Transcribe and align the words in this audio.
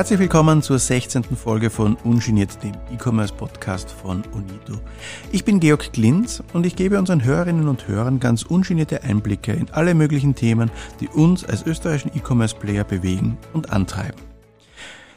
Herzlich 0.00 0.18
willkommen 0.18 0.62
zur 0.62 0.78
16. 0.78 1.24
Folge 1.24 1.68
von 1.68 1.94
Ungeniert, 2.04 2.62
dem 2.62 2.72
E-Commerce-Podcast 2.90 3.90
von 3.90 4.22
Unito. 4.32 4.80
Ich 5.30 5.44
bin 5.44 5.60
Georg 5.60 5.92
Glinz 5.92 6.42
und 6.54 6.64
ich 6.64 6.74
gebe 6.74 6.98
unseren 6.98 7.22
Hörerinnen 7.22 7.68
und 7.68 7.86
Hörern 7.86 8.18
ganz 8.18 8.42
ungenierte 8.44 9.02
Einblicke 9.02 9.52
in 9.52 9.68
alle 9.72 9.94
möglichen 9.94 10.34
Themen, 10.34 10.70
die 11.00 11.08
uns 11.08 11.44
als 11.44 11.66
österreichischen 11.66 12.12
E-Commerce-Player 12.16 12.84
bewegen 12.84 13.36
und 13.52 13.74
antreiben. 13.74 14.22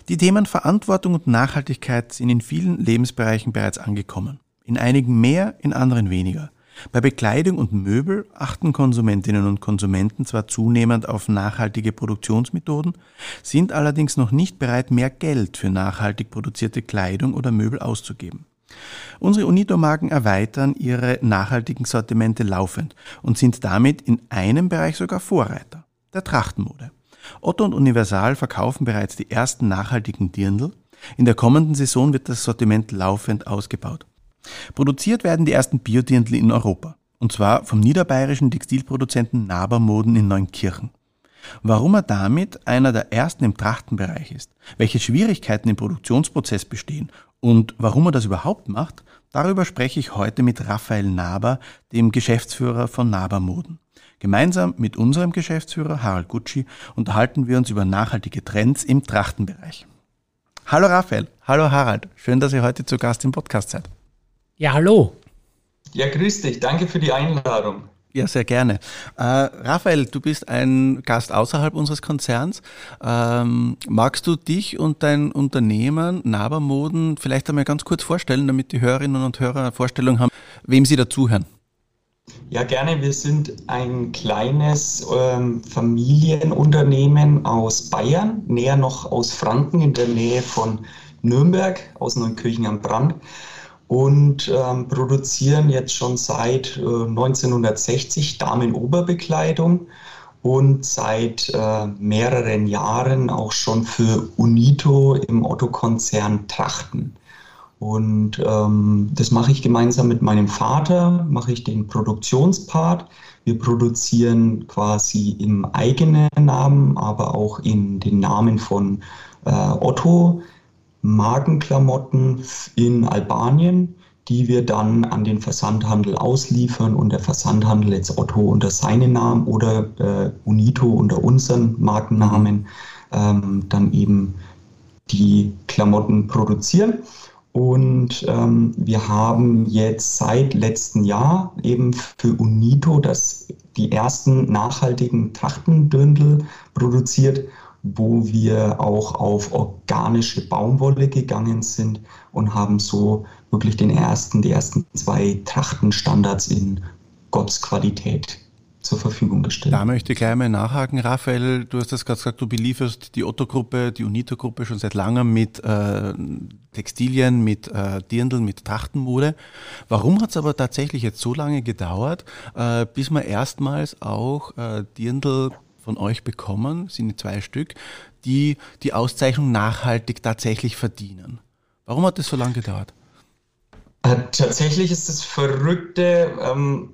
Die 0.09 0.17
Themen 0.17 0.45
Verantwortung 0.45 1.13
und 1.13 1.27
Nachhaltigkeit 1.27 2.11
sind 2.11 2.27
in 2.27 2.41
vielen 2.41 2.77
Lebensbereichen 2.77 3.54
bereits 3.54 3.77
angekommen. 3.77 4.41
In 4.65 4.77
einigen 4.77 5.21
mehr, 5.21 5.55
in 5.61 5.71
anderen 5.71 6.09
weniger. 6.09 6.52
Bei 6.91 7.01
Bekleidung 7.01 7.57
und 7.57 7.71
Möbel 7.71 8.25
achten 8.33 8.73
Konsumentinnen 8.73 9.47
und 9.47 9.61
Konsumenten 9.61 10.25
zwar 10.25 10.47
zunehmend 10.47 11.07
auf 11.07 11.29
nachhaltige 11.29 11.91
Produktionsmethoden, 11.91 12.93
sind 13.41 13.71
allerdings 13.71 14.17
noch 14.17 14.31
nicht 14.31 14.59
bereit, 14.59 14.91
mehr 14.91 15.09
Geld 15.09 15.57
für 15.57 15.70
nachhaltig 15.70 16.29
produzierte 16.29 16.81
Kleidung 16.81 17.34
oder 17.34 17.51
Möbel 17.51 17.79
auszugeben. 17.79 18.45
Unsere 19.20 19.45
Unito-Marken 19.45 20.09
erweitern 20.09 20.73
ihre 20.75 21.20
nachhaltigen 21.21 21.85
Sortimente 21.85 22.43
laufend 22.43 22.95
und 23.21 23.37
sind 23.37 23.63
damit 23.63 24.01
in 24.01 24.21
einem 24.29 24.70
Bereich 24.70 24.98
sogar 24.98 25.20
Vorreiter, 25.20 25.85
der 26.13 26.23
Trachtenmode. 26.23 26.91
Otto 27.41 27.63
und 27.63 27.73
Universal 27.73 28.35
verkaufen 28.35 28.85
bereits 28.85 29.15
die 29.15 29.31
ersten 29.31 29.67
nachhaltigen 29.67 30.31
Dirndl. 30.31 30.71
In 31.17 31.26
der 31.26 31.35
kommenden 31.35 31.76
Saison 31.76 32.13
wird 32.13 32.29
das 32.29 32.43
Sortiment 32.43 32.91
laufend 32.91 33.48
ausgebaut. 33.48 34.05
Produziert 34.75 35.23
werden 35.23 35.45
die 35.45 35.52
ersten 35.52 35.79
Biodirndl 35.79 36.35
in 36.35 36.51
Europa. 36.51 36.95
Und 37.20 37.31
zwar 37.31 37.63
vom 37.63 37.79
niederbayerischen 37.79 38.51
Textilproduzenten 38.51 39.47
Nabermoden 39.47 40.15
in 40.15 40.27
Neunkirchen. 40.27 40.91
Warum 41.61 41.95
er 41.95 42.01
damit 42.01 42.67
einer 42.67 42.91
der 42.91 43.11
ersten 43.13 43.43
im 43.43 43.57
Trachtenbereich 43.57 44.31
ist, 44.31 44.51
welche 44.77 44.99
Schwierigkeiten 44.99 45.70
im 45.70 45.76
Produktionsprozess 45.76 46.65
bestehen 46.65 47.12
und 47.40 47.76
warum 47.77 48.07
er 48.07 48.12
das 48.12 48.26
überhaupt 48.26 48.70
macht, 48.70 49.03
darüber 49.31 49.65
spreche 49.65 49.99
ich 49.99 50.15
heute 50.15 50.43
mit 50.43 50.68
Raphael 50.68 51.03
Naber, 51.03 51.59
dem 51.91 52.12
Geschäftsführer 52.12 52.87
von 52.87 53.09
Nabermoden. 53.09 53.79
Gemeinsam 54.20 54.73
mit 54.77 54.96
unserem 54.96 55.31
Geschäftsführer 55.31 56.01
Harald 56.01 56.29
Gucci 56.29 56.65
unterhalten 56.96 57.48
wir 57.48 57.57
uns 57.57 57.70
über 57.70 57.84
nachhaltige 57.84 58.43
Trends 58.43 58.85
im 58.85 59.03
Trachtenbereich. 59.03 59.85
Hallo 60.65 60.87
Raphael, 60.87 61.27
hallo 61.41 61.71
Harald, 61.71 62.07
schön, 62.15 62.40
dass 62.40 62.53
ihr 62.53 62.63
heute 62.63 62.85
zu 62.85 62.98
Gast 62.98 63.25
im 63.25 63.34
Podcast 63.34 63.71
seid. 63.71 63.90
Ja, 64.57 64.73
hallo. 64.73 65.13
Ja, 65.94 66.09
grüß 66.09 66.41
dich. 66.41 66.59
Danke 66.59 66.88
für 66.88 67.00
die 67.00 67.12
Einladung. 67.12 67.84
Ja, 68.13 68.28
sehr 68.28 68.46
gerne. 68.46 68.75
Äh, 69.18 69.23
Raphael, 69.23 70.06
du 70.06 70.22
bist 70.22 70.47
ein 70.47 71.01
Gast 71.01 71.31
außerhalb 71.31 71.73
unseres 71.73 72.03
Konzerns. 72.03 72.62
Ähm, 73.03 73.78
magst 73.88 74.28
du 74.28 74.35
dich 74.35 74.78
und 74.78 75.01
dein 75.01 75.31
Unternehmen 75.31 76.22
Nabermoden 76.24 77.18
vielleicht 77.18 77.50
einmal 77.50 77.63
ganz 77.63 77.84
kurz 77.84 78.03
vorstellen, 78.03 78.46
damit 78.46 78.72
die 78.72 78.81
Hörerinnen 78.81 79.24
und 79.24 79.40
Hörer 79.40 79.62
eine 79.62 79.72
Vorstellung 79.72 80.19
haben, 80.19 80.29
wem 80.68 80.85
sie 80.85 80.96
dazuhören? 80.96 81.46
Ja, 82.51 82.62
gerne. 82.63 83.01
Wir 83.01 83.13
sind 83.13 83.51
ein 83.66 84.12
kleines 84.12 85.07
ähm, 85.18 85.63
Familienunternehmen 85.63 87.47
aus 87.47 87.90
Bayern, 87.90 88.44
näher 88.46 88.78
noch 88.78 89.12
aus 89.12 89.34
Franken, 89.34 89.81
in 89.81 89.94
der 89.94 90.07
Nähe 90.07 90.44
von 90.44 90.85
Nürnberg, 91.24 91.81
aus 91.96 92.16
Neunkirchen 92.16 92.68
am 92.68 92.79
Brand 92.79 93.16
und 93.88 94.51
ähm, 94.53 94.88
produzieren 94.88 95.69
jetzt 95.69 95.94
schon 95.94 96.17
seit 96.17 96.78
äh, 96.78 96.81
1960 96.81 98.38
Damenoberbekleidung 98.38 99.88
und 100.41 100.85
seit 100.85 101.50
äh, 101.53 101.88
mehreren 102.00 102.67
Jahren 102.67 103.29
auch 103.29 103.51
schon 103.51 103.84
für 103.84 104.28
Unito 104.38 105.16
im 105.16 105.45
Otto-Konzern 105.45 106.47
Trachten. 106.47 107.16
Und 107.79 108.41
ähm, 108.45 109.09
das 109.13 109.31
mache 109.31 109.52
ich 109.52 109.62
gemeinsam 109.62 110.08
mit 110.08 110.22
meinem 110.22 110.47
Vater, 110.47 111.25
mache 111.29 111.52
ich 111.52 111.66
den 111.66 111.88
Produktionspart. 111.88 113.09
Wir 113.44 113.59
produzieren 113.59 114.68
quasi 114.68 115.35
im 115.40 115.66
eigenen 115.66 116.29
Namen, 116.40 116.97
aber 116.97 117.35
auch 117.35 117.59
in 117.59 118.00
den 118.00 118.22
Namen 118.22 118.58
von 118.58 119.02
äh, 119.46 119.52
Otto 119.52 120.41
Markenklamotten 121.03 122.44
in 122.75 123.06
Albanien, 123.06 123.96
die 124.30 124.47
wir 124.47 124.66
dann 124.66 125.03
an 125.03 125.25
den 125.25 125.41
Versandhandel 125.41 126.16
ausliefern 126.16 126.96
und 126.96 127.12
der 127.12 127.19
Versandhandel 127.19 127.94
jetzt 127.94 128.18
Otto 128.18 128.40
unter 128.41 128.72
seinen 128.72 129.14
Namen 129.14 129.46
oder 129.46 129.90
äh, 130.00 130.31
Unito 130.46 130.88
unter 130.88 131.24
unseren 131.24 131.75
Markennamen 131.80 132.68
ähm, 133.12 133.66
dann 133.68 133.91
eben 133.91 134.36
die 135.12 135.53
Klamotten 135.68 136.28
produzieren. 136.28 137.00
Und 137.52 138.25
ähm, 138.28 138.74
wir 138.78 139.08
haben 139.08 139.68
jetzt 139.68 140.18
seit 140.18 140.53
letztem 140.56 141.03
Jahr 141.03 141.53
eben 141.62 141.94
für 141.94 142.34
Unito 142.34 143.00
das, 143.00 143.47
die 143.78 143.91
ersten 143.91 144.52
nachhaltigen 144.52 145.34
Trachtendündel 145.34 146.46
produziert 146.74 147.46
wo 147.84 148.26
wir 148.26 148.80
auch 148.80 149.16
auf 149.16 149.52
organische 149.54 150.48
Baumwolle 150.48 151.10
gegangen 151.10 151.62
sind 151.62 152.00
und 152.32 152.56
haben 152.56 152.80
so 152.80 153.26
wirklich 153.52 153.76
den 153.76 153.90
ersten, 153.90 154.42
die 154.42 154.52
ersten 154.52 154.86
zwei 154.94 155.42
Trachtenstandards 155.46 156.48
in 156.48 156.82
Gottsqualität 157.32 158.40
zur 158.80 158.98
Verfügung 158.98 159.44
gestellt. 159.44 159.74
Da 159.74 159.86
möchte 159.86 160.14
ich 160.14 160.20
gleich 160.20 160.36
mal 160.36 160.50
nachhaken, 160.50 161.00
Raphael. 161.00 161.66
Du 161.66 161.78
hast 161.78 161.92
das 161.92 162.06
gerade 162.06 162.20
gesagt, 162.20 162.42
du 162.42 162.48
belieferst 162.48 163.16
die 163.16 163.24
Otto-Gruppe, 163.24 163.92
die 163.92 164.04
Unito-Gruppe 164.04 164.66
schon 164.66 164.78
seit 164.78 164.94
langem 164.94 165.32
mit 165.34 165.64
äh, 165.64 166.14
Textilien, 166.74 167.44
mit 167.44 167.70
äh, 167.70 168.02
Dirndl, 168.12 168.40
mit 168.40 168.66
Trachtenmode. 168.66 169.36
Warum 169.88 170.22
hat 170.22 170.32
es 170.32 170.38
aber 170.38 170.56
tatsächlich 170.56 171.02
jetzt 171.02 171.20
so 171.20 171.34
lange 171.34 171.62
gedauert, 171.62 172.26
äh, 172.56 172.86
bis 172.86 173.10
man 173.10 173.24
erstmals 173.24 174.02
auch 174.02 174.58
äh, 174.58 174.84
Dirndl 174.98 175.52
von 175.84 175.98
euch 175.98 176.24
bekommen, 176.24 176.88
sind 176.90 177.20
zwei 177.20 177.42
Stück, 177.42 177.76
die 178.26 178.58
die 178.84 178.94
Auszeichnung 178.94 179.52
nachhaltig 179.52 180.24
tatsächlich 180.24 180.76
verdienen. 180.76 181.40
Warum 181.86 182.06
hat 182.06 182.18
das 182.18 182.28
so 182.28 182.38
lange 182.38 182.54
gedauert? 182.54 182.94
Äh, 184.04 184.16
tatsächlich 184.32 184.92
ist 184.92 185.10
das 185.10 185.24
Verrückte, 185.24 186.32
ähm, 186.42 186.90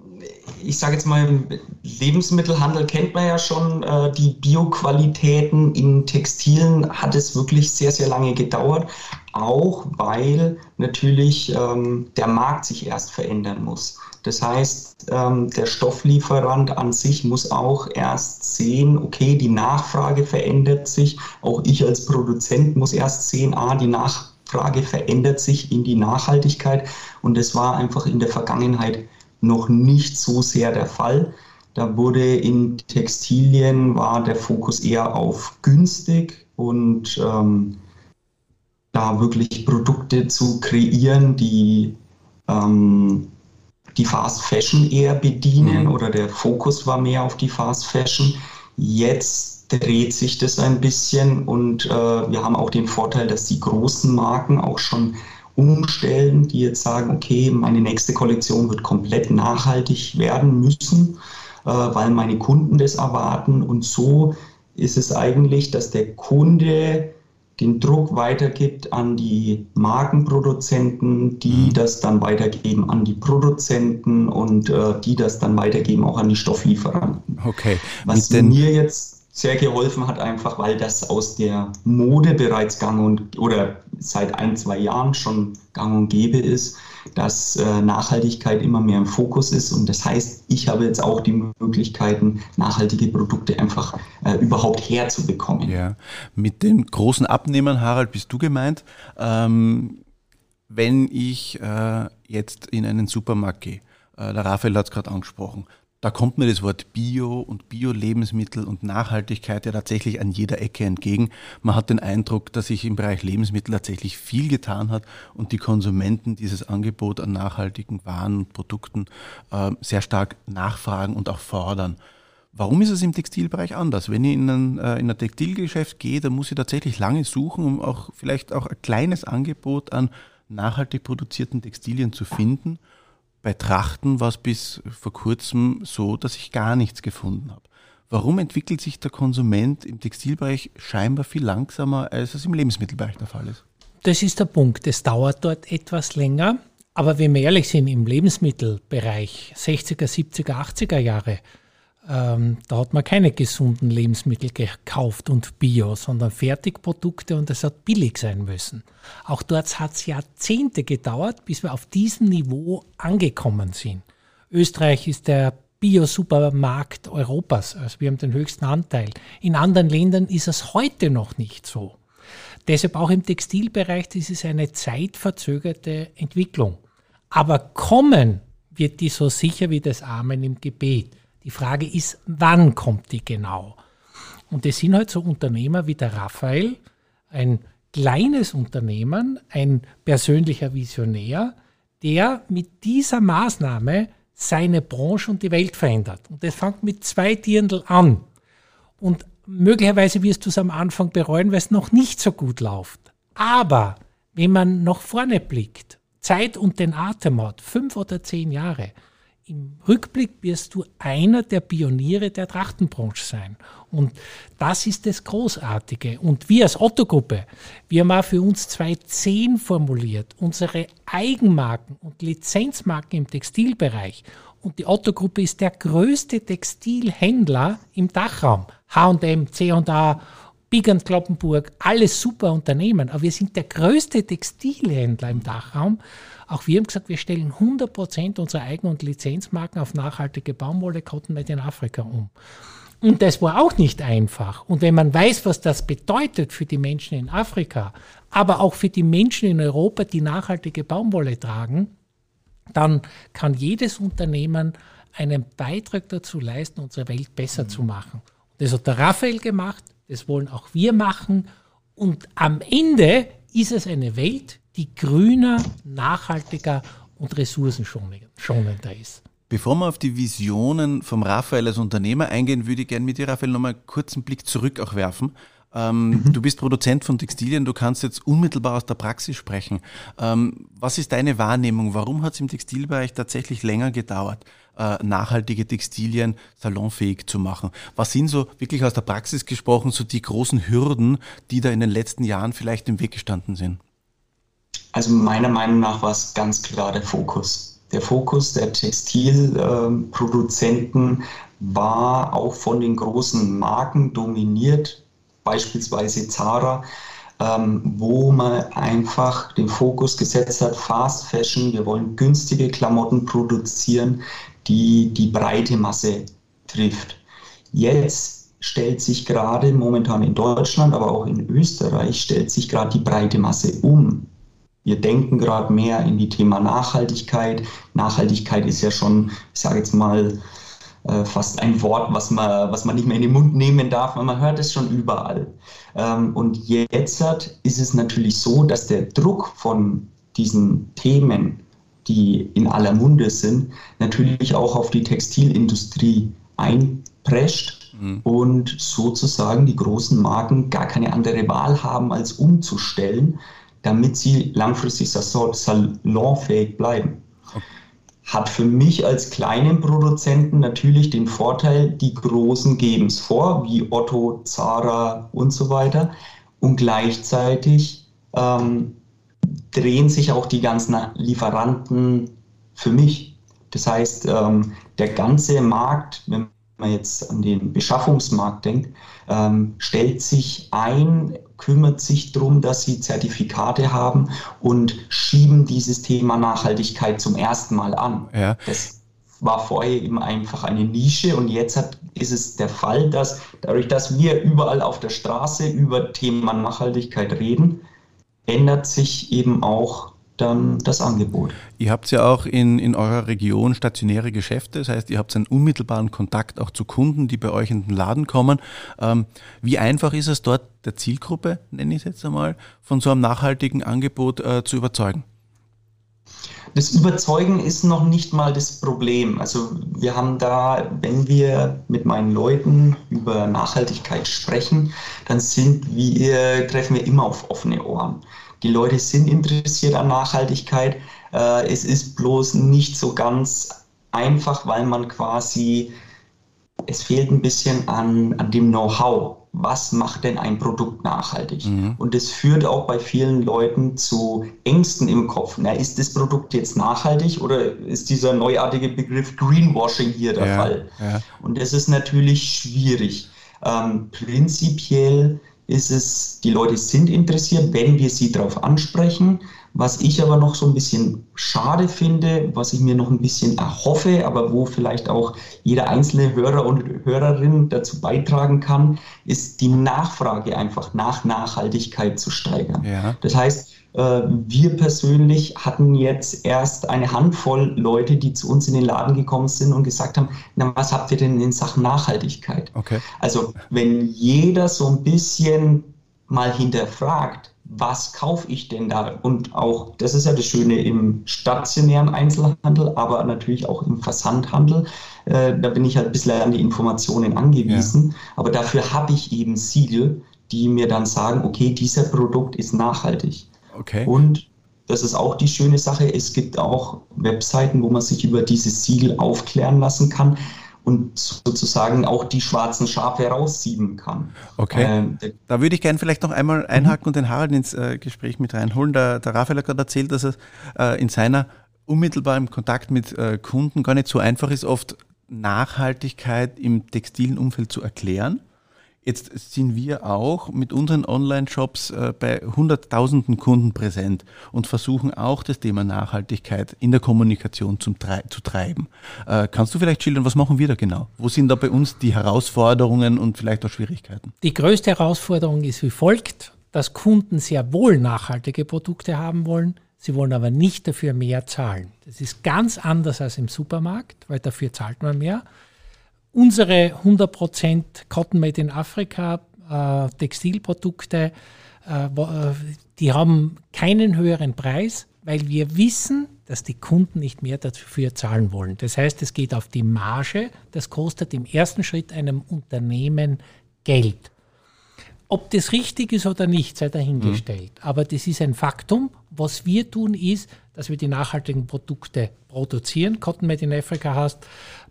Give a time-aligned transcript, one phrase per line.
[0.61, 1.47] ich sage jetzt mal, im
[1.83, 5.73] Lebensmittelhandel kennt man ja schon äh, die Bioqualitäten.
[5.75, 8.89] In Textilen hat es wirklich sehr, sehr lange gedauert,
[9.33, 13.99] auch weil natürlich ähm, der Markt sich erst verändern muss.
[14.23, 20.87] Das heißt, ähm, der Stofflieferant an sich muss auch erst sehen, okay, die Nachfrage verändert
[20.87, 21.17] sich.
[21.41, 26.87] Auch ich als Produzent muss erst sehen, ah, die Nachfrage verändert sich in die Nachhaltigkeit.
[27.21, 29.05] Und das war einfach in der Vergangenheit
[29.41, 31.33] noch nicht so sehr der Fall.
[31.75, 37.77] Da wurde in Textilien war der Fokus eher auf günstig und ähm,
[38.91, 41.95] da wirklich Produkte zu kreieren, die
[42.47, 43.27] ähm,
[43.97, 45.91] die Fast Fashion eher bedienen mhm.
[45.91, 48.33] oder der Fokus war mehr auf die Fast Fashion.
[48.77, 53.59] Jetzt dreht sich das ein bisschen und äh, wir haben auch den Vorteil, dass die
[53.59, 55.15] großen Marken auch schon
[55.55, 61.17] umstellen, die jetzt sagen, okay, meine nächste Kollektion wird komplett nachhaltig werden müssen,
[61.65, 63.61] äh, weil meine Kunden das erwarten.
[63.61, 64.35] Und so
[64.75, 67.13] ist es eigentlich, dass der Kunde
[67.59, 71.73] den Druck weitergibt an die Markenproduzenten, die mhm.
[71.73, 76.35] das dann weitergeben an die Produzenten und äh, die das dann weitergeben auch an die
[76.35, 77.39] Stofflieferanten.
[77.45, 77.77] Okay.
[78.05, 83.37] Was mir jetzt sehr geholfen hat, einfach weil das aus der Mode bereits gang und
[83.37, 86.77] oder seit ein, zwei Jahren schon gang und gäbe ist,
[87.15, 89.71] dass äh, Nachhaltigkeit immer mehr im Fokus ist.
[89.71, 95.69] Und das heißt, ich habe jetzt auch die Möglichkeiten, nachhaltige Produkte einfach äh, überhaupt herzubekommen.
[95.69, 95.95] Ja,
[96.35, 98.83] mit den großen Abnehmern, Harald, bist du gemeint.
[99.17, 100.03] Ähm,
[100.67, 103.81] wenn ich äh, jetzt in einen Supermarkt gehe,
[104.17, 105.65] äh, der Raphael hat es gerade angesprochen,
[106.01, 110.85] da kommt mir das Wort Bio und Bio-Lebensmittel und Nachhaltigkeit ja tatsächlich an jeder Ecke
[110.85, 111.29] entgegen.
[111.61, 115.03] Man hat den Eindruck, dass sich im Bereich Lebensmittel tatsächlich viel getan hat
[115.33, 119.07] und die Konsumenten dieses Angebot an nachhaltigen Waren und Produkten
[119.51, 121.97] äh, sehr stark nachfragen und auch fordern.
[122.53, 124.09] Warum ist es im Textilbereich anders?
[124.09, 127.65] Wenn ich in ein, äh, in ein Textilgeschäft gehe, dann muss ich tatsächlich lange suchen,
[127.65, 130.09] um auch vielleicht auch ein kleines Angebot an
[130.47, 132.79] nachhaltig produzierten Textilien zu finden
[133.41, 137.63] bei Trachten war es bis vor kurzem so, dass ich gar nichts gefunden habe.
[138.09, 143.27] Warum entwickelt sich der Konsument im Textilbereich scheinbar viel langsamer, als es im Lebensmittelbereich der
[143.27, 143.63] Fall ist?
[144.03, 144.87] Das ist der Punkt.
[144.87, 146.57] Es dauert dort etwas länger.
[146.95, 151.39] Aber wenn wir ehrlich sind, im Lebensmittelbereich 60er, 70er, 80er Jahre,
[152.09, 157.85] ähm, da hat man keine gesunden Lebensmittel gekauft und Bio, sondern Fertigprodukte und es hat
[157.85, 158.83] billig sein müssen.
[159.25, 164.01] Auch dort hat es Jahrzehnte gedauert, bis wir auf diesem Niveau angekommen sind.
[164.51, 169.11] Österreich ist der Bio-Supermarkt Europas, also wir haben den höchsten Anteil.
[169.39, 171.95] In anderen Ländern ist es heute noch nicht so.
[172.67, 176.79] Deshalb auch im Textilbereich, das ist eine zeitverzögerte Entwicklung.
[177.29, 178.41] Aber kommen
[178.71, 181.18] wird die so sicher wie das Amen im Gebet.
[181.43, 183.75] Die Frage ist, wann kommt die genau?
[184.51, 186.77] Und das sind halt so Unternehmer wie der Raphael,
[187.29, 187.59] ein
[187.93, 191.55] kleines Unternehmen, ein persönlicher Visionär,
[192.03, 196.21] der mit dieser Maßnahme seine Branche und die Welt verändert.
[196.29, 198.23] Und das fängt mit zwei Dirndl an.
[198.99, 203.13] Und möglicherweise wirst du es am Anfang bereuen, weil es noch nicht so gut läuft.
[203.33, 203.95] Aber
[204.33, 208.91] wenn man nach vorne blickt, Zeit und den Atem hat, fünf oder zehn Jahre,
[209.49, 213.57] im Rückblick wirst du einer der Pioniere der Trachtenbranche sein.
[213.91, 214.11] Und
[214.59, 216.19] das ist das Großartige.
[216.19, 217.45] Und wir als Otto-Gruppe,
[217.87, 224.23] wir haben auch für uns 2010 formuliert, unsere Eigenmarken und Lizenzmarken im Textilbereich.
[224.61, 228.65] Und die Otto-Gruppe ist der größte Textilhändler im Dachraum.
[228.89, 230.21] H&M, C&A,
[230.69, 233.09] Big Kloppenburg, alles super Unternehmen.
[233.09, 235.99] Aber wir sind der größte Textilhändler im Dachraum.
[236.47, 241.01] Auch wir haben gesagt, wir stellen 100 Prozent unserer Eigen- und Lizenzmarken auf nachhaltige Baumwolle
[241.01, 242.29] Cotton Made in Afrika um.
[243.01, 244.67] Und das war auch nicht einfach.
[244.67, 247.93] Und wenn man weiß, was das bedeutet für die Menschen in Afrika,
[248.29, 251.95] aber auch für die Menschen in Europa, die nachhaltige Baumwolle tragen,
[252.73, 253.01] dann
[253.33, 254.73] kann jedes Unternehmen
[255.13, 257.69] einen Beitrag dazu leisten, unsere Welt besser mhm.
[257.69, 258.21] zu machen.
[258.57, 261.47] Das hat der Raphael gemacht, das wollen auch wir machen.
[261.95, 266.81] Und am Ende ist es eine Welt, die grüner, nachhaltiger
[267.15, 269.23] und ressourcenschonender ist.
[269.47, 273.27] Bevor wir auf die Visionen vom Raphael als Unternehmer eingehen, würde ich gerne mit dir,
[273.27, 275.35] Raphael, nochmal einen kurzen Blick zurück auch werfen.
[275.73, 276.33] Ähm, mhm.
[276.33, 279.81] Du bist Produzent von Textilien, du kannst jetzt unmittelbar aus der Praxis sprechen.
[280.17, 281.93] Ähm, was ist deine Wahrnehmung?
[281.93, 284.45] Warum hat es im Textilbereich tatsächlich länger gedauert,
[284.77, 287.69] äh, nachhaltige Textilien salonfähig zu machen?
[287.95, 291.19] Was sind so wirklich aus der Praxis gesprochen so die großen Hürden,
[291.51, 293.79] die da in den letzten Jahren vielleicht im Weg gestanden sind?
[294.91, 297.79] Also meiner Meinung nach war es ganz klar der Fokus.
[297.91, 301.23] Der Fokus der Textilproduzenten
[301.59, 305.03] war auch von den großen Marken dominiert,
[305.43, 306.83] beispielsweise Zara,
[307.39, 314.21] ähm, wo man einfach den Fokus gesetzt hat, Fast Fashion, wir wollen günstige Klamotten produzieren,
[314.67, 316.25] die die breite Masse
[316.67, 317.15] trifft.
[317.71, 323.03] Jetzt stellt sich gerade momentan in Deutschland, aber auch in Österreich, stellt sich gerade die
[323.03, 324.27] breite Masse um.
[324.83, 327.63] Wir denken gerade mehr in die Thema Nachhaltigkeit.
[327.93, 330.41] Nachhaltigkeit ist ja schon, ich sage jetzt mal,
[331.03, 334.15] äh, fast ein Wort, was man, was man nicht mehr in den Mund nehmen darf,
[334.15, 335.47] weil man hört es schon überall.
[335.95, 337.23] Ähm, und jetzt
[337.63, 341.59] ist es natürlich so, dass der Druck von diesen Themen,
[342.07, 348.21] die in aller Munde sind, natürlich auch auf die Textilindustrie einprescht mhm.
[348.23, 353.39] und sozusagen die großen Marken gar keine andere Wahl haben, als umzustellen
[353.81, 357.21] damit sie langfristig salonfähig bleiben.
[358.29, 363.91] Hat für mich als kleinen Produzenten natürlich den Vorteil, die Großen geben es vor, wie
[363.91, 366.11] Otto, Zara und so weiter.
[366.59, 368.95] Und gleichzeitig ähm,
[369.71, 372.29] drehen sich auch die ganzen Lieferanten
[372.75, 373.39] für mich.
[373.71, 378.89] Das heißt, ähm, der ganze Markt, wenn man jetzt an den Beschaffungsmarkt denkt,
[379.27, 384.29] ähm, stellt sich ein, kümmert sich darum, dass sie Zertifikate haben
[384.61, 388.27] und schieben dieses Thema Nachhaltigkeit zum ersten Mal an.
[388.33, 388.57] Ja.
[388.65, 389.01] Das
[389.41, 393.87] war vorher eben einfach eine Nische und jetzt hat, ist es der Fall, dass dadurch,
[393.87, 397.81] dass wir überall auf der Straße über Thema Nachhaltigkeit reden,
[398.45, 401.51] ändert sich eben auch dann das Angebot.
[401.77, 405.47] Ihr habt ja auch in, in eurer Region stationäre Geschäfte, das heißt, ihr habt einen
[405.47, 408.59] unmittelbaren Kontakt auch zu Kunden, die bei euch in den Laden kommen.
[408.99, 409.25] Ähm,
[409.61, 413.21] wie einfach ist es dort der Zielgruppe, nenne ich es jetzt einmal, von so einem
[413.21, 415.23] nachhaltigen Angebot äh, zu überzeugen?
[416.75, 419.41] Das Überzeugen ist noch nicht mal das Problem.
[419.41, 424.93] Also wir haben da, wenn wir mit meinen Leuten über Nachhaltigkeit sprechen,
[425.27, 428.21] dann sind wir, treffen wir immer auf offene Ohren.
[428.63, 430.97] Die Leute sind interessiert an Nachhaltigkeit.
[431.33, 435.93] Äh, es ist bloß nicht so ganz einfach, weil man quasi,
[436.87, 439.37] es fehlt ein bisschen an, an dem Know-how.
[439.51, 441.65] Was macht denn ein Produkt nachhaltig?
[441.65, 441.95] Mhm.
[441.97, 445.57] Und das führt auch bei vielen Leuten zu Ängsten im Kopf.
[445.57, 450.55] Na, ist das Produkt jetzt nachhaltig oder ist dieser neuartige Begriff Greenwashing hier der ja,
[450.55, 450.89] Fall?
[450.99, 451.21] Ja.
[451.41, 453.29] Und das ist natürlich schwierig.
[453.63, 455.39] Ähm, prinzipiell
[455.69, 459.39] ist es, die Leute sind interessiert, wenn wir sie darauf ansprechen.
[459.75, 463.55] Was ich aber noch so ein bisschen schade finde, was ich mir noch ein bisschen
[463.59, 469.67] erhoffe, aber wo vielleicht auch jeder einzelne Hörer und Hörerin dazu beitragen kann, ist die
[469.67, 472.83] Nachfrage einfach nach Nachhaltigkeit zu steigern.
[472.83, 473.15] Ja.
[473.21, 478.85] Das heißt, wir persönlich hatten jetzt erst eine Handvoll Leute, die zu uns in den
[478.85, 482.71] Laden gekommen sind und gesagt haben, na, was habt ihr denn in Sachen Nachhaltigkeit?
[482.75, 482.99] Okay.
[483.19, 485.83] Also wenn jeder so ein bisschen
[486.27, 489.19] mal hinterfragt, was kaufe ich denn da?
[489.21, 494.85] Und auch, das ist ja das Schöne im stationären Einzelhandel, aber natürlich auch im Versandhandel.
[495.25, 498.09] Äh, da bin ich halt ein bisschen an die Informationen angewiesen.
[498.09, 498.15] Ja.
[498.37, 503.45] Aber dafür habe ich eben Siegel, die mir dann sagen, okay, dieser Produkt ist nachhaltig.
[503.77, 504.05] Okay.
[504.05, 504.49] Und
[504.87, 506.13] das ist auch die schöne Sache.
[506.13, 510.37] Es gibt auch Webseiten, wo man sich über dieses Siegel aufklären lassen kann
[510.83, 514.31] und sozusagen auch die schwarzen Schafe raussieben kann.
[514.57, 515.17] Okay.
[515.21, 518.39] Äh, da würde ich gerne vielleicht noch einmal einhaken und den Harald ins äh, Gespräch
[518.39, 518.93] mit reinholen.
[518.93, 520.37] Der, der Raphael hat gerade erzählt, dass es
[520.77, 521.45] äh, in seiner
[521.85, 524.97] unmittelbaren Kontakt mit äh, Kunden gar nicht so einfach ist, oft
[525.27, 528.41] Nachhaltigkeit im textilen Umfeld zu erklären.
[529.09, 535.41] Jetzt sind wir auch mit unseren Online-Shops äh, bei hunderttausenden Kunden präsent und versuchen auch
[535.41, 537.95] das Thema Nachhaltigkeit in der Kommunikation zum,
[538.29, 538.87] zu treiben.
[539.25, 541.07] Äh, kannst du vielleicht schildern, was machen wir da genau?
[541.17, 544.31] Wo sind da bei uns die Herausforderungen und vielleicht auch Schwierigkeiten?
[544.43, 550.13] Die größte Herausforderung ist wie folgt, dass Kunden sehr wohl nachhaltige Produkte haben wollen, sie
[550.13, 551.93] wollen aber nicht dafür mehr zahlen.
[552.05, 555.41] Das ist ganz anders als im Supermarkt, weil dafür zahlt man mehr
[556.39, 561.33] unsere 100% Cotton Made in Africa äh, Textilprodukte,
[561.85, 562.53] äh, äh,
[562.99, 568.53] die haben keinen höheren Preis, weil wir wissen, dass die Kunden nicht mehr dafür zahlen
[568.53, 568.77] wollen.
[568.77, 573.39] Das heißt, es geht auf die Marge, das kostet im ersten Schritt einem Unternehmen
[573.83, 574.31] Geld.
[575.27, 577.73] Ob das richtig ist oder nicht, sei dahingestellt.
[577.75, 577.87] Mhm.
[577.87, 579.11] Aber das ist ein Faktum.
[579.29, 583.19] Was wir tun, ist, dass wir die nachhaltigen Produkte produzieren.
[583.19, 584.39] Cotton Made in Africa heißt,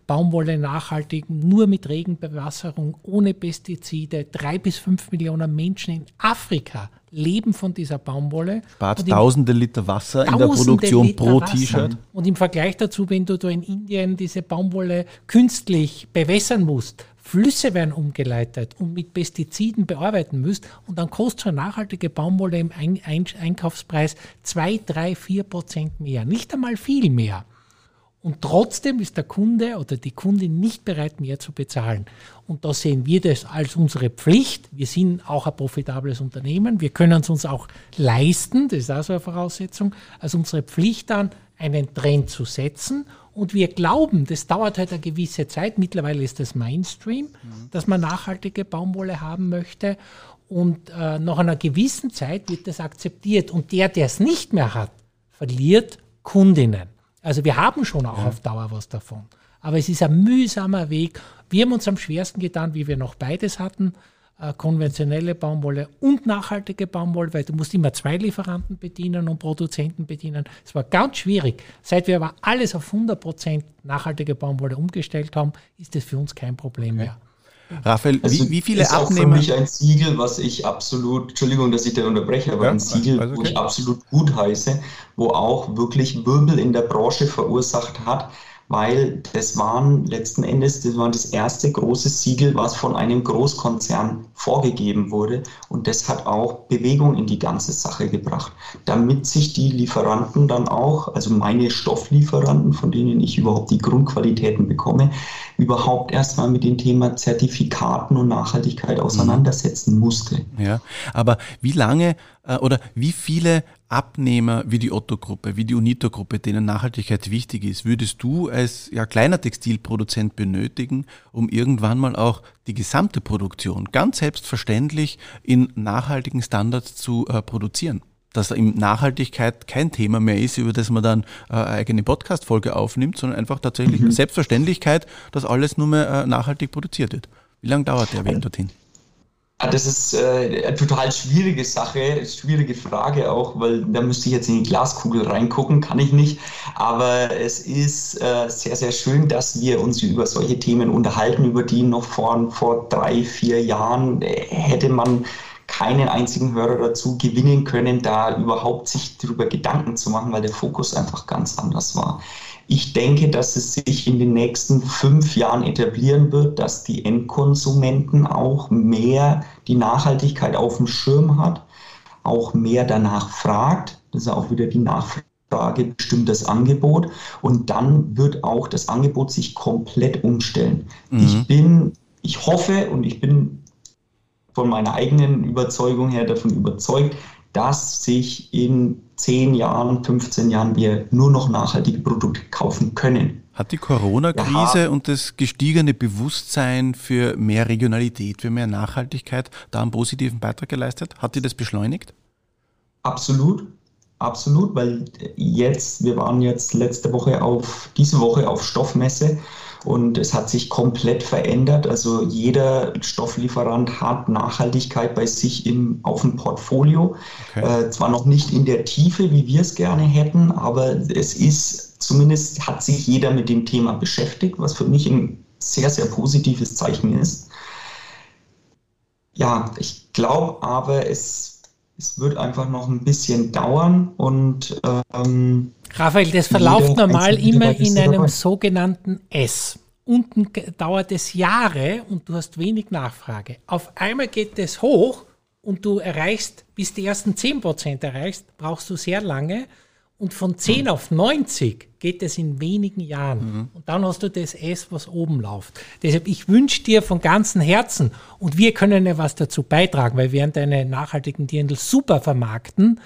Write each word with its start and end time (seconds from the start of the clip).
Baumwolle 0.09 0.57
nachhaltig, 0.57 1.29
nur 1.29 1.67
mit 1.67 1.87
Regenbewasserung, 1.87 2.97
ohne 3.03 3.35
Pestizide. 3.35 4.23
Drei 4.23 4.57
bis 4.57 4.79
fünf 4.79 5.11
Millionen 5.11 5.55
Menschen 5.55 5.93
in 5.93 6.05
Afrika 6.17 6.89
leben 7.11 7.53
von 7.53 7.75
dieser 7.75 7.99
Baumwolle. 7.99 8.63
Spart 8.73 9.07
tausende 9.07 9.51
Liter 9.51 9.85
Wasser 9.85 10.25
in 10.25 10.35
der 10.35 10.47
Produktion 10.47 11.05
Liter 11.05 11.23
pro 11.23 11.39
T-Shirt. 11.41 11.95
Und 12.11 12.25
im 12.25 12.35
Vergleich 12.35 12.75
dazu, 12.77 13.07
wenn 13.11 13.23
du 13.27 13.37
da 13.37 13.49
in 13.49 13.61
Indien 13.61 14.17
diese 14.17 14.41
Baumwolle 14.41 15.05
künstlich 15.27 16.07
bewässern 16.11 16.63
musst, 16.63 17.05
Flüsse 17.17 17.75
werden 17.75 17.93
umgeleitet 17.93 18.77
und 18.79 18.95
mit 18.95 19.13
Pestiziden 19.13 19.85
bearbeiten 19.85 20.41
müsst 20.41 20.67
und 20.87 20.97
dann 20.97 21.11
kostet 21.11 21.45
eine 21.45 21.57
nachhaltige 21.57 22.09
Baumwolle 22.09 22.57
im 22.57 22.71
Einkaufspreis 22.73 24.15
2, 24.41 24.81
3, 24.87 25.13
4 25.13 25.43
Prozent 25.43 25.99
mehr. 25.99 26.25
Nicht 26.25 26.51
einmal 26.51 26.77
viel 26.77 27.11
mehr. 27.11 27.45
Und 28.21 28.41
trotzdem 28.41 28.99
ist 28.99 29.15
der 29.15 29.23
Kunde 29.23 29.77
oder 29.77 29.95
die 29.95 30.11
Kundin 30.11 30.59
nicht 30.59 30.83
bereit, 30.83 31.21
mehr 31.21 31.39
zu 31.39 31.53
bezahlen. 31.53 32.05
Und 32.47 32.65
da 32.65 32.73
sehen 32.73 33.05
wir 33.05 33.21
das 33.21 33.45
als 33.45 33.77
unsere 33.77 34.09
Pflicht. 34.09 34.67
Wir 34.71 34.87
sind 34.87 35.29
auch 35.29 35.47
ein 35.47 35.55
profitables 35.55 36.19
Unternehmen. 36.19 36.81
Wir 36.81 36.89
können 36.89 37.21
es 37.21 37.29
uns 37.29 37.45
auch 37.45 37.67
leisten, 37.95 38.67
das 38.67 38.79
ist 38.79 38.91
auch 38.91 39.03
so 39.03 39.13
eine 39.13 39.19
Voraussetzung, 39.21 39.95
als 40.19 40.35
unsere 40.35 40.63
Pflicht 40.63 41.11
an, 41.11 41.29
einen 41.57 41.93
Trend 41.93 42.29
zu 42.29 42.43
setzen. 42.43 43.05
Und 43.33 43.53
wir 43.53 43.69
glauben, 43.69 44.25
das 44.25 44.47
dauert 44.47 44.77
halt 44.77 44.91
eine 44.91 44.99
gewisse 44.99 45.47
Zeit. 45.47 45.77
Mittlerweile 45.77 46.21
ist 46.21 46.41
das 46.41 46.55
Mainstream, 46.55 47.27
mhm. 47.27 47.69
dass 47.71 47.87
man 47.87 48.01
nachhaltige 48.01 48.65
Baumwolle 48.65 49.21
haben 49.21 49.47
möchte. 49.47 49.97
Und 50.49 50.89
äh, 50.89 51.19
nach 51.19 51.37
einer 51.37 51.55
gewissen 51.55 52.09
Zeit 52.09 52.49
wird 52.49 52.67
das 52.67 52.81
akzeptiert. 52.81 53.49
Und 53.49 53.71
der, 53.71 53.87
der 53.87 54.07
es 54.07 54.19
nicht 54.19 54.51
mehr 54.51 54.73
hat, 54.73 54.91
verliert 55.29 55.99
Kundinnen. 56.23 56.98
Also 57.21 57.43
wir 57.43 57.57
haben 57.57 57.85
schon 57.85 58.05
auch 58.05 58.17
ja. 58.17 58.27
auf 58.27 58.39
Dauer 58.39 58.69
was 58.71 58.87
davon. 58.87 59.23
Aber 59.61 59.77
es 59.77 59.89
ist 59.89 60.01
ein 60.03 60.23
mühsamer 60.23 60.89
Weg. 60.89 61.21
Wir 61.49 61.65
haben 61.65 61.73
uns 61.73 61.87
am 61.87 61.97
schwersten 61.97 62.39
getan, 62.39 62.73
wie 62.73 62.87
wir 62.87 62.95
noch 62.95 63.15
beides 63.15 63.59
hatten, 63.59 63.93
äh, 64.39 64.53
konventionelle 64.53 65.35
Baumwolle 65.35 65.89
und 65.99 66.25
nachhaltige 66.25 66.87
Baumwolle, 66.87 67.33
weil 67.33 67.43
du 67.43 67.53
musst 67.53 67.73
immer 67.73 67.91
zwei 67.91 68.15
Lieferanten 68.15 68.77
bedienen 68.77 69.27
und 69.27 69.39
Produzenten 69.39 70.05
bedienen. 70.05 70.45
Es 70.63 70.73
war 70.75 70.83
ganz 70.83 71.17
schwierig. 71.17 71.61
Seit 71.81 72.07
wir 72.07 72.15
aber 72.15 72.35
alles 72.41 72.73
auf 72.73 72.93
100% 72.93 73.63
nachhaltige 73.83 74.35
Baumwolle 74.35 74.77
umgestellt 74.77 75.35
haben, 75.35 75.51
ist 75.77 75.95
das 75.95 76.05
für 76.05 76.17
uns 76.17 76.35
kein 76.35 76.55
Problem 76.55 76.95
okay. 76.95 77.05
mehr. 77.05 77.17
Raphael, 77.83 78.19
also 78.23 78.45
wie, 78.45 78.49
wie, 78.49 78.61
viele 78.61 78.81
ist 78.81 78.91
Abnehmer? 78.91 79.21
Auch 79.21 79.31
für 79.31 79.37
mich 79.37 79.53
ein 79.53 79.67
Siegel, 79.67 80.17
was 80.17 80.39
ich 80.39 80.65
absolut, 80.65 81.29
Entschuldigung, 81.29 81.71
dass 81.71 81.85
ich 81.85 81.93
da 81.93 82.05
unterbreche, 82.05 82.51
aber 82.53 82.65
ja, 82.65 82.71
ein 82.71 82.79
Siegel, 82.79 83.19
also 83.19 83.33
okay. 83.33 83.41
wo 83.41 83.45
ich 83.49 83.57
absolut 83.57 84.09
gut 84.09 84.35
heiße, 84.35 84.81
wo 85.15 85.29
auch 85.29 85.75
wirklich 85.77 86.25
Wirbel 86.25 86.57
in 86.57 86.73
der 86.73 86.81
Branche 86.81 87.27
verursacht 87.27 87.99
hat, 88.05 88.31
weil 88.69 89.23
das 89.33 89.57
waren 89.57 90.05
letzten 90.05 90.43
Endes, 90.43 90.81
das 90.81 90.95
war 90.95 91.09
das 91.09 91.25
erste 91.25 91.71
große 91.71 92.07
Siegel, 92.07 92.53
was 92.53 92.75
von 92.75 92.95
einem 92.95 93.23
Großkonzern 93.23 94.27
vorgegeben 94.35 95.09
wurde. 95.09 95.41
Und 95.69 95.87
das 95.87 96.07
hat 96.07 96.27
auch 96.27 96.67
Bewegung 96.67 97.17
in 97.17 97.25
die 97.25 97.39
ganze 97.39 97.73
Sache 97.73 98.07
gebracht, 98.09 98.51
damit 98.85 99.25
sich 99.25 99.53
die 99.53 99.71
Lieferanten 99.71 100.47
dann 100.47 100.67
auch, 100.67 101.15
also 101.15 101.33
meine 101.33 101.71
Stofflieferanten, 101.71 102.73
von 102.73 102.91
denen 102.91 103.19
ich 103.21 103.39
überhaupt 103.39 103.71
die 103.71 103.79
Grundqualitäten 103.79 104.67
bekomme, 104.67 105.09
überhaupt 105.57 106.11
erstmal 106.13 106.49
mit 106.49 106.63
dem 106.63 106.77
Thema 106.77 107.15
Zertifikaten 107.15 108.15
und 108.17 108.27
Nachhaltigkeit 108.27 108.97
mhm. 108.97 109.03
auseinandersetzen 109.03 109.97
musste. 109.97 110.45
Ja, 110.59 110.79
aber 111.13 111.39
wie 111.59 111.71
lange 111.71 112.15
oder 112.61 112.79
wie 112.95 113.11
viele 113.11 113.63
Abnehmer 113.89 114.63
wie 114.67 114.79
die 114.79 114.91
Otto-Gruppe, 114.91 115.55
wie 115.55 115.65
die 115.65 115.75
Unito-Gruppe, 115.75 116.39
denen 116.39 116.65
Nachhaltigkeit 116.65 117.29
wichtig 117.31 117.63
ist, 117.63 117.85
würdest 117.85 118.21
du 118.23 118.49
als 118.49 118.89
ja, 118.91 119.05
kleiner 119.05 119.41
Textilproduzent 119.41 120.35
benötigen, 120.35 121.05
um 121.31 121.49
irgendwann 121.49 121.97
mal 121.97 122.15
auch 122.15 122.41
die 122.67 122.73
gesamte 122.73 123.21
Produktion 123.21 123.85
ganz 123.91 124.19
selbstverständlich 124.19 125.19
in 125.43 125.71
nachhaltigen 125.75 126.41
Standards 126.41 126.95
zu 126.95 127.25
äh, 127.27 127.41
produzieren? 127.41 128.01
dass 128.33 128.51
im 128.51 128.75
Nachhaltigkeit 128.75 129.67
kein 129.67 129.91
Thema 129.91 130.19
mehr 130.19 130.37
ist, 130.37 130.57
über 130.57 130.71
das 130.71 130.89
man 130.89 131.03
dann 131.03 131.23
äh, 131.49 131.53
eine 131.53 131.67
eigene 131.67 132.03
Podcast-Folge 132.03 132.75
aufnimmt, 132.75 133.17
sondern 133.17 133.39
einfach 133.39 133.59
tatsächlich 133.59 134.01
mhm. 134.01 134.11
Selbstverständlichkeit, 134.11 135.07
dass 135.31 135.45
alles 135.45 135.77
nur 135.77 135.87
mehr 135.87 136.07
äh, 136.09 136.27
nachhaltig 136.27 136.71
produziert 136.71 137.13
wird. 137.13 137.27
Wie 137.61 137.67
lange 137.67 137.85
dauert 137.85 138.13
der 138.13 138.25
Weg 138.25 138.41
dorthin? 138.41 138.69
Ah, 139.61 139.67
das 139.67 139.85
ist 139.85 140.13
äh, 140.13 140.63
eine 140.67 140.75
total 140.75 141.11
schwierige 141.11 141.65
Sache, 141.65 142.25
schwierige 142.25 142.73
Frage 142.73 143.29
auch, 143.29 143.59
weil 143.59 143.83
da 143.83 143.99
müsste 143.99 144.29
ich 144.29 144.35
jetzt 144.35 144.47
in 144.47 144.63
die 144.63 144.69
Glaskugel 144.69 145.27
reingucken, 145.27 145.81
kann 145.81 145.99
ich 145.99 146.13
nicht. 146.13 146.39
Aber 146.75 147.29
es 147.31 147.59
ist 147.59 148.21
äh, 148.21 148.47
sehr, 148.47 148.77
sehr 148.77 148.93
schön, 148.93 149.27
dass 149.27 149.59
wir 149.59 149.81
uns 149.81 150.01
über 150.01 150.25
solche 150.25 150.57
Themen 150.59 150.89
unterhalten, 150.89 151.43
über 151.43 151.63
die 151.63 151.81
noch 151.83 152.05
vor, 152.05 152.49
vor 152.51 152.87
drei, 152.87 153.21
vier 153.25 153.61
Jahren 153.61 154.21
äh, 154.21 154.45
hätte 154.49 154.87
man 154.87 155.25
keinen 155.67 156.07
einzigen 156.07 156.53
Hörer 156.53 156.77
dazu 156.77 157.17
gewinnen 157.17 157.65
können, 157.65 158.01
da 158.01 158.37
überhaupt 158.37 158.87
sich 158.87 159.17
darüber 159.17 159.45
Gedanken 159.45 159.97
zu 159.97 160.09
machen, 160.09 160.31
weil 160.31 160.41
der 160.41 160.51
Fokus 160.51 160.93
einfach 160.95 161.27
ganz 161.27 161.59
anders 161.59 161.95
war. 161.97 162.21
Ich 162.71 162.93
denke, 162.93 163.29
dass 163.29 163.55
es 163.55 163.73
sich 163.73 164.05
in 164.05 164.19
den 164.19 164.33
nächsten 164.33 164.83
fünf 164.83 165.35
Jahren 165.35 165.63
etablieren 165.63 166.31
wird, 166.31 166.59
dass 166.59 166.83
die 166.83 167.03
Endkonsumenten 167.03 168.27
auch 168.27 168.69
mehr 168.69 169.41
die 169.67 169.73
Nachhaltigkeit 169.73 170.55
auf 170.55 170.77
dem 170.77 170.85
Schirm 170.85 171.43
hat, 171.43 171.65
auch 172.21 172.53
mehr 172.53 172.85
danach 172.85 173.31
fragt. 173.31 173.99
Das 174.11 174.21
ist 174.21 174.27
auch 174.27 174.51
wieder 174.51 174.67
die 174.67 174.77
Nachfrage 174.77 175.85
bestimmt 175.97 176.29
das 176.29 176.45
Angebot. 176.45 177.09
Und 177.41 177.71
dann 177.71 178.15
wird 178.15 178.43
auch 178.43 178.67
das 178.67 178.87
Angebot 178.87 179.31
sich 179.31 179.55
komplett 179.55 180.23
umstellen. 180.23 180.85
Mhm. 181.09 181.19
Ich 181.25 181.47
bin, 181.47 181.93
ich 182.21 182.45
hoffe 182.45 182.91
und 182.91 183.03
ich 183.03 183.19
bin 183.19 183.63
von 184.53 184.69
meiner 184.69 184.93
eigenen 184.93 185.43
Überzeugung 185.43 186.09
her 186.09 186.25
davon 186.25 186.51
überzeugt, 186.51 187.15
dass 187.59 188.05
sich 188.05 188.53
in 188.53 189.01
10 189.17 189.53
Jahren, 189.53 190.01
15 190.01 190.49
Jahren 190.49 190.77
wir 190.77 191.07
nur 191.11 191.29
noch 191.29 191.49
nachhaltige 191.49 191.99
Produkte 191.99 192.39
kaufen 192.51 192.95
können. 192.95 193.43
Hat 193.51 193.73
die 193.73 193.77
Corona-Krise 193.77 194.83
ja. 194.83 194.89
und 194.89 195.09
das 195.09 195.35
gestiegene 195.35 195.93
Bewusstsein 195.93 196.95
für 196.95 197.35
mehr 197.35 197.67
Regionalität, 197.67 198.41
für 198.41 198.49
mehr 198.49 198.65
Nachhaltigkeit 198.65 199.51
da 199.71 199.81
einen 199.81 199.91
positiven 199.91 200.39
Beitrag 200.39 200.69
geleistet? 200.69 201.15
Hat 201.17 201.35
die 201.35 201.41
das 201.41 201.53
beschleunigt? 201.53 202.13
Absolut, 203.03 203.67
absolut, 204.19 204.73
weil 204.73 205.03
jetzt, 205.35 206.01
wir 206.05 206.15
waren 206.15 206.41
jetzt 206.41 206.73
letzte 206.73 207.11
Woche 207.11 207.41
auf, 207.41 207.89
diese 207.97 208.21
Woche 208.21 208.47
auf 208.47 208.63
Stoffmesse 208.63 209.37
und 209.89 210.19
es 210.19 210.35
hat 210.35 210.51
sich 210.51 210.69
komplett 210.69 211.23
verändert. 211.23 211.87
Also 211.87 212.21
jeder 212.21 212.93
Stofflieferant 213.01 213.99
hat 213.99 214.29
Nachhaltigkeit 214.29 215.15
bei 215.15 215.25
sich 215.25 215.65
im, 215.65 215.99
auf 216.03 216.21
dem 216.21 216.35
Portfolio. 216.35 217.15
Okay. 217.55 217.85
Äh, 217.85 217.89
zwar 217.89 218.09
noch 218.09 218.25
nicht 218.25 218.53
in 218.53 218.65
der 218.65 218.85
Tiefe, 218.85 219.31
wie 219.31 219.47
wir 219.47 219.61
es 219.61 219.73
gerne 219.73 220.03
hätten, 220.03 220.51
aber 220.51 220.91
es 220.91 221.33
ist 221.33 221.99
zumindest 222.03 222.67
hat 222.67 222.83
sich 222.83 223.07
jeder 223.07 223.31
mit 223.31 223.49
dem 223.49 223.65
Thema 223.65 223.93
beschäftigt, 223.93 224.59
was 224.59 224.75
für 224.75 224.85
mich 224.85 225.07
ein 225.07 225.43
sehr, 225.57 225.89
sehr 225.89 226.05
positives 226.05 226.75
Zeichen 226.75 227.19
ist. 227.19 227.49
Ja, 229.33 229.71
ich 229.79 230.13
glaube 230.13 230.61
aber, 230.61 231.09
es, 231.09 231.63
es 231.97 232.19
wird 232.19 232.37
einfach 232.37 232.69
noch 232.69 232.87
ein 232.87 233.03
bisschen 233.03 233.51
dauern 233.51 234.09
und 234.17 234.79
ähm, 235.15 235.71
Raphael, 235.95 236.31
das 236.31 236.47
verläuft 236.47 236.97
normal 236.97 237.37
immer 237.39 237.75
in 237.77 237.97
einem 237.97 238.13
dabei. 238.13 238.27
sogenannten 238.27 239.21
S. 239.29 239.79
Unten 240.05 240.47
dauert 240.77 241.11
es 241.11 241.33
Jahre 241.33 242.03
und 242.09 242.27
du 242.27 242.33
hast 242.33 242.57
wenig 242.57 242.89
Nachfrage. 242.89 243.57
Auf 243.67 243.91
einmal 243.95 244.27
geht 244.27 244.57
es 244.57 244.81
hoch 244.81 245.25
und 245.61 245.85
du 245.85 245.99
erreichst, 245.99 246.65
bis 246.73 246.93
die 246.93 247.05
ersten 247.05 247.33
10% 247.33 248.03
erreichst, 248.03 248.57
brauchst 248.57 248.89
du 248.89 248.95
sehr 248.95 249.21
lange. 249.21 249.67
Und 250.17 250.33
von 250.33 250.57
10 250.57 250.81
mhm. 250.81 250.87
auf 250.89 251.11
90 251.11 251.99
geht 251.99 252.21
es 252.23 252.37
in 252.37 252.59
wenigen 252.59 252.99
Jahren. 252.99 253.39
Mhm. 253.39 253.67
Und 253.73 253.87
dann 253.87 254.03
hast 254.03 254.21
du 254.21 254.29
das 254.29 254.53
S, 254.53 254.87
was 254.89 255.07
oben 255.07 255.39
läuft. 255.39 255.79
Deshalb, 256.03 256.27
ich 256.27 256.49
wünsche 256.49 256.83
dir 256.83 257.01
von 257.01 257.21
ganzem 257.21 257.61
Herzen, 257.61 258.11
und 258.37 258.57
wir 258.57 258.73
können 258.73 259.05
ja 259.05 259.17
was 259.17 259.35
dazu 259.35 259.63
beitragen, 259.63 260.17
weil 260.17 260.33
wir 260.33 260.39
werden 260.41 260.51
deine 260.51 260.83
nachhaltigen 260.83 261.47
Dirndl 261.47 261.77
super 261.77 262.19
vermarkten, 262.19 262.99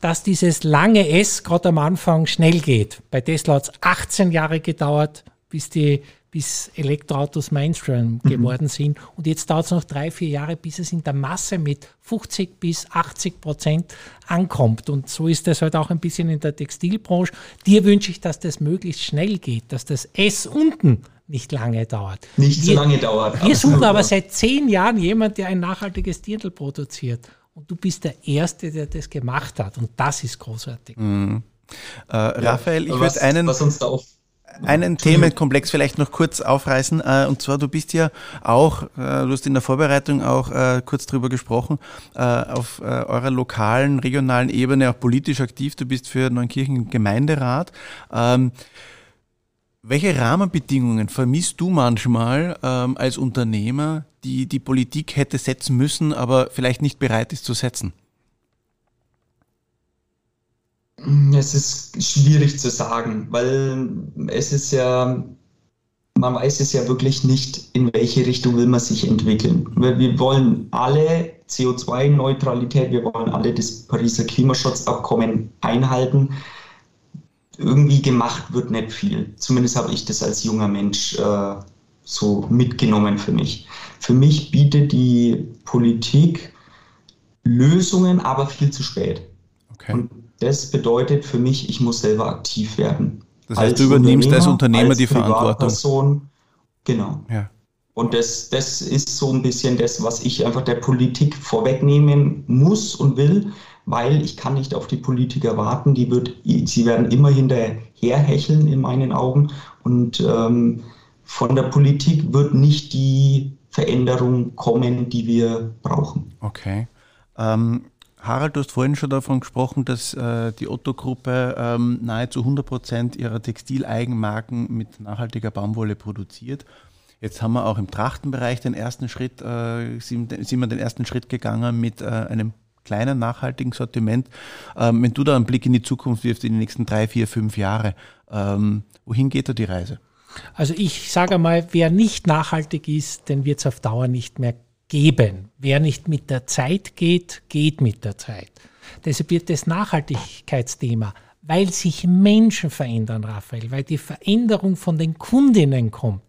dass 0.00 0.22
dieses 0.22 0.64
lange 0.64 1.08
S 1.08 1.42
gerade 1.42 1.70
am 1.70 1.78
Anfang 1.78 2.26
schnell 2.26 2.60
geht. 2.60 3.02
Bei 3.10 3.20
Tesla 3.20 3.54
hat 3.54 3.64
es 3.64 3.72
18 3.80 4.30
Jahre 4.30 4.60
gedauert, 4.60 5.24
bis 5.48 5.70
die 5.70 6.02
bis 6.36 6.70
Elektroautos 6.74 7.50
Mainstream 7.50 8.20
mhm. 8.22 8.28
geworden 8.28 8.68
sind. 8.68 8.98
Und 9.16 9.26
jetzt 9.26 9.48
dauert 9.48 9.64
es 9.64 9.70
noch 9.70 9.84
drei, 9.84 10.10
vier 10.10 10.28
Jahre, 10.28 10.54
bis 10.54 10.78
es 10.78 10.92
in 10.92 11.02
der 11.02 11.14
Masse 11.14 11.56
mit 11.56 11.88
50 12.02 12.60
bis 12.60 12.90
80 12.90 13.40
Prozent 13.40 13.94
ankommt. 14.26 14.90
Und 14.90 15.08
so 15.08 15.28
ist 15.28 15.46
das 15.46 15.62
halt 15.62 15.74
auch 15.76 15.88
ein 15.88 15.98
bisschen 15.98 16.28
in 16.28 16.40
der 16.40 16.54
Textilbranche. 16.54 17.32
Dir 17.64 17.84
wünsche 17.84 18.10
ich, 18.10 18.20
dass 18.20 18.38
das 18.38 18.60
möglichst 18.60 19.02
schnell 19.02 19.38
geht, 19.38 19.72
dass 19.72 19.86
das 19.86 20.04
S 20.12 20.46
unten 20.46 21.04
nicht 21.26 21.52
lange 21.52 21.86
dauert. 21.86 22.28
Nicht 22.36 22.66
wir, 22.66 22.74
so 22.74 22.82
lange 22.82 22.98
dauert. 22.98 23.42
Wir 23.42 23.56
suchen 23.56 23.82
aber 23.82 24.02
seit 24.02 24.30
zehn 24.30 24.68
Jahren 24.68 24.98
jemanden, 24.98 25.36
der 25.36 25.46
ein 25.46 25.60
nachhaltiges 25.60 26.20
Dirndl 26.20 26.50
produziert. 26.50 27.28
Und 27.56 27.70
du 27.70 27.74
bist 27.74 28.04
der 28.04 28.14
Erste, 28.28 28.70
der 28.70 28.84
das 28.84 29.08
gemacht 29.08 29.58
hat. 29.60 29.78
Und 29.78 29.88
das 29.96 30.22
ist 30.22 30.38
großartig. 30.38 30.94
Mhm. 30.98 31.42
Äh, 32.08 32.16
Raphael, 32.16 32.86
ich 32.86 32.92
würde 32.92 33.22
einen, 33.22 33.50
einen 34.62 34.98
Themenkomplex 34.98 35.70
vielleicht 35.70 35.96
noch 35.96 36.12
kurz 36.12 36.42
aufreißen. 36.42 37.00
Äh, 37.00 37.24
und 37.26 37.40
zwar, 37.40 37.56
du 37.56 37.66
bist 37.66 37.94
ja 37.94 38.10
auch, 38.44 38.82
äh, 38.82 38.86
du 38.96 39.30
hast 39.30 39.46
in 39.46 39.54
der 39.54 39.62
Vorbereitung 39.62 40.22
auch 40.22 40.50
äh, 40.50 40.82
kurz 40.84 41.06
drüber 41.06 41.30
gesprochen, 41.30 41.78
äh, 42.14 42.20
auf 42.20 42.82
äh, 42.82 42.84
eurer 42.84 43.30
lokalen, 43.30 44.00
regionalen 44.00 44.50
Ebene 44.50 44.90
auch 44.90 45.00
politisch 45.00 45.40
aktiv. 45.40 45.76
Du 45.76 45.86
bist 45.86 46.10
für 46.10 46.28
Neunkirchen 46.28 46.90
Gemeinderat. 46.90 47.72
Ähm, 48.12 48.52
welche 49.88 50.18
Rahmenbedingungen 50.18 51.08
vermisst 51.08 51.60
du 51.60 51.70
manchmal 51.70 52.58
ähm, 52.62 52.96
als 52.96 53.18
Unternehmer, 53.18 54.04
die 54.24 54.46
die 54.46 54.58
Politik 54.58 55.16
hätte 55.16 55.38
setzen 55.38 55.76
müssen, 55.76 56.12
aber 56.12 56.48
vielleicht 56.50 56.82
nicht 56.82 56.98
bereit 56.98 57.32
ist 57.32 57.44
zu 57.44 57.54
setzen? 57.54 57.92
Es 61.36 61.54
ist 61.54 62.02
schwierig 62.02 62.58
zu 62.58 62.68
sagen, 62.68 63.28
weil 63.30 63.88
es 64.28 64.52
ist 64.52 64.72
ja, 64.72 65.22
man 66.18 66.34
weiß 66.34 66.60
es 66.60 66.72
ja 66.72 66.88
wirklich 66.88 67.22
nicht, 67.22 67.70
in 67.74 67.92
welche 67.94 68.26
Richtung 68.26 68.56
will 68.56 68.66
man 68.66 68.80
sich 68.80 69.06
entwickeln. 69.06 69.68
Wir 69.76 70.18
wollen 70.18 70.66
alle 70.72 71.32
CO2-Neutralität, 71.48 72.90
wir 72.90 73.04
wollen 73.04 73.30
alle 73.30 73.54
das 73.54 73.86
Pariser 73.86 74.24
Klimaschutzabkommen 74.24 75.52
einhalten 75.60 76.30
irgendwie 77.58 78.02
gemacht 78.02 78.52
wird 78.52 78.70
nicht 78.70 78.92
viel. 78.92 79.34
Zumindest 79.36 79.76
habe 79.76 79.92
ich 79.92 80.04
das 80.04 80.22
als 80.22 80.44
junger 80.44 80.68
Mensch 80.68 81.18
äh, 81.18 81.54
so 82.04 82.46
mitgenommen 82.50 83.18
für 83.18 83.32
mich. 83.32 83.66
Für 84.00 84.12
mich 84.12 84.50
bietet 84.50 84.92
die 84.92 85.48
Politik 85.64 86.52
Lösungen, 87.44 88.20
aber 88.20 88.46
viel 88.46 88.70
zu 88.70 88.82
spät. 88.82 89.22
Okay. 89.72 89.92
Und 89.92 90.10
das 90.40 90.70
bedeutet 90.70 91.24
für 91.24 91.38
mich, 91.38 91.68
ich 91.68 91.80
muss 91.80 92.00
selber 92.00 92.26
aktiv 92.26 92.76
werden. 92.78 93.22
Das 93.48 93.58
heißt, 93.58 93.70
als 93.72 93.80
du 93.80 93.84
übernimmst 93.84 94.32
als 94.32 94.46
Unternehmer 94.46 94.90
als 94.90 94.98
die 94.98 95.06
Verantwortung. 95.06 96.22
Genau. 96.84 97.24
Ja. 97.30 97.50
Und 97.94 98.12
das, 98.12 98.50
das 98.50 98.82
ist 98.82 99.16
so 99.16 99.32
ein 99.32 99.42
bisschen 99.42 99.78
das, 99.78 100.02
was 100.02 100.22
ich 100.22 100.44
einfach 100.44 100.62
der 100.62 100.74
Politik 100.74 101.34
vorwegnehmen 101.34 102.44
muss 102.46 102.94
und 102.94 103.16
will, 103.16 103.52
weil 103.86 104.20
ich 104.20 104.36
kann 104.36 104.54
nicht 104.54 104.74
auf 104.74 104.88
die 104.88 104.96
Politiker 104.96 105.56
warten. 105.56 105.94
Die 105.94 106.10
wird, 106.10 106.34
sie 106.44 106.84
werden 106.84 107.10
immer 107.10 107.30
hinterherhecheln 107.30 108.66
in 108.66 108.80
meinen 108.80 109.12
Augen. 109.12 109.52
Und 109.84 110.20
ähm, 110.20 110.82
von 111.22 111.54
der 111.54 111.64
Politik 111.64 112.32
wird 112.32 112.52
nicht 112.52 112.92
die 112.92 113.56
Veränderung 113.70 114.56
kommen, 114.56 115.08
die 115.08 115.26
wir 115.26 115.72
brauchen. 115.82 116.34
Okay. 116.40 116.88
Ähm, 117.38 117.86
Harald, 118.18 118.56
du 118.56 118.60
hast 118.60 118.72
vorhin 118.72 118.96
schon 118.96 119.10
davon 119.10 119.40
gesprochen, 119.40 119.84
dass 119.84 120.14
äh, 120.14 120.52
die 120.52 120.68
Otto-Gruppe 120.68 121.54
ähm, 121.56 122.00
nahezu 122.02 122.40
100 122.40 122.66
Prozent 122.66 123.16
ihrer 123.16 123.40
Textileigenmarken 123.40 124.72
mit 124.72 124.98
nachhaltiger 124.98 125.52
Baumwolle 125.52 125.94
produziert. 125.94 126.64
Jetzt 127.20 127.40
haben 127.40 127.52
wir 127.52 127.66
auch 127.66 127.78
im 127.78 127.90
Trachtenbereich 127.90 128.60
den 128.60 128.74
ersten 128.74 129.08
Schritt, 129.08 129.42
äh, 129.42 130.00
sind, 130.00 130.34
sind 130.44 130.58
wir 130.58 130.66
den 130.66 130.80
ersten 130.80 131.06
Schritt 131.06 131.28
gegangen 131.28 131.78
mit 131.78 132.00
äh, 132.00 132.06
einem 132.06 132.52
kleinen 132.86 133.18
nachhaltigen 133.18 133.72
Sortiment. 133.72 134.28
Ähm, 134.76 135.02
wenn 135.02 135.12
du 135.12 135.24
da 135.24 135.36
einen 135.36 135.44
Blick 135.44 135.66
in 135.66 135.74
die 135.74 135.82
Zukunft 135.82 136.24
wirfst, 136.24 136.44
in 136.44 136.52
die 136.52 136.58
nächsten 136.58 136.86
drei, 136.86 137.06
vier, 137.06 137.28
fünf 137.28 137.58
Jahre, 137.58 137.94
ähm, 138.30 138.84
wohin 139.04 139.28
geht 139.28 139.48
da 139.48 139.52
die 139.52 139.64
Reise? 139.64 140.00
Also 140.54 140.74
ich 140.76 141.10
sage 141.12 141.38
mal, 141.38 141.66
wer 141.72 141.90
nicht 141.90 142.26
nachhaltig 142.26 142.88
ist, 142.88 143.28
den 143.28 143.44
wird 143.44 143.60
es 143.60 143.66
auf 143.66 143.80
Dauer 143.80 144.08
nicht 144.08 144.38
mehr 144.38 144.54
geben. 144.88 145.50
Wer 145.58 145.80
nicht 145.80 146.08
mit 146.08 146.30
der 146.30 146.46
Zeit 146.46 146.96
geht, 146.96 147.42
geht 147.48 147.80
mit 147.80 148.04
der 148.04 148.18
Zeit. 148.18 148.50
Deshalb 149.04 149.30
wird 149.30 149.50
das 149.50 149.66
Nachhaltigkeitsthema, 149.66 151.12
weil 151.42 151.72
sich 151.72 152.06
Menschen 152.06 152.70
verändern, 152.70 153.24
Raphael, 153.24 153.70
weil 153.70 153.82
die 153.82 153.98
Veränderung 153.98 154.76
von 154.76 154.98
den 154.98 155.18
Kundinnen 155.18 155.90
kommt. 155.90 156.22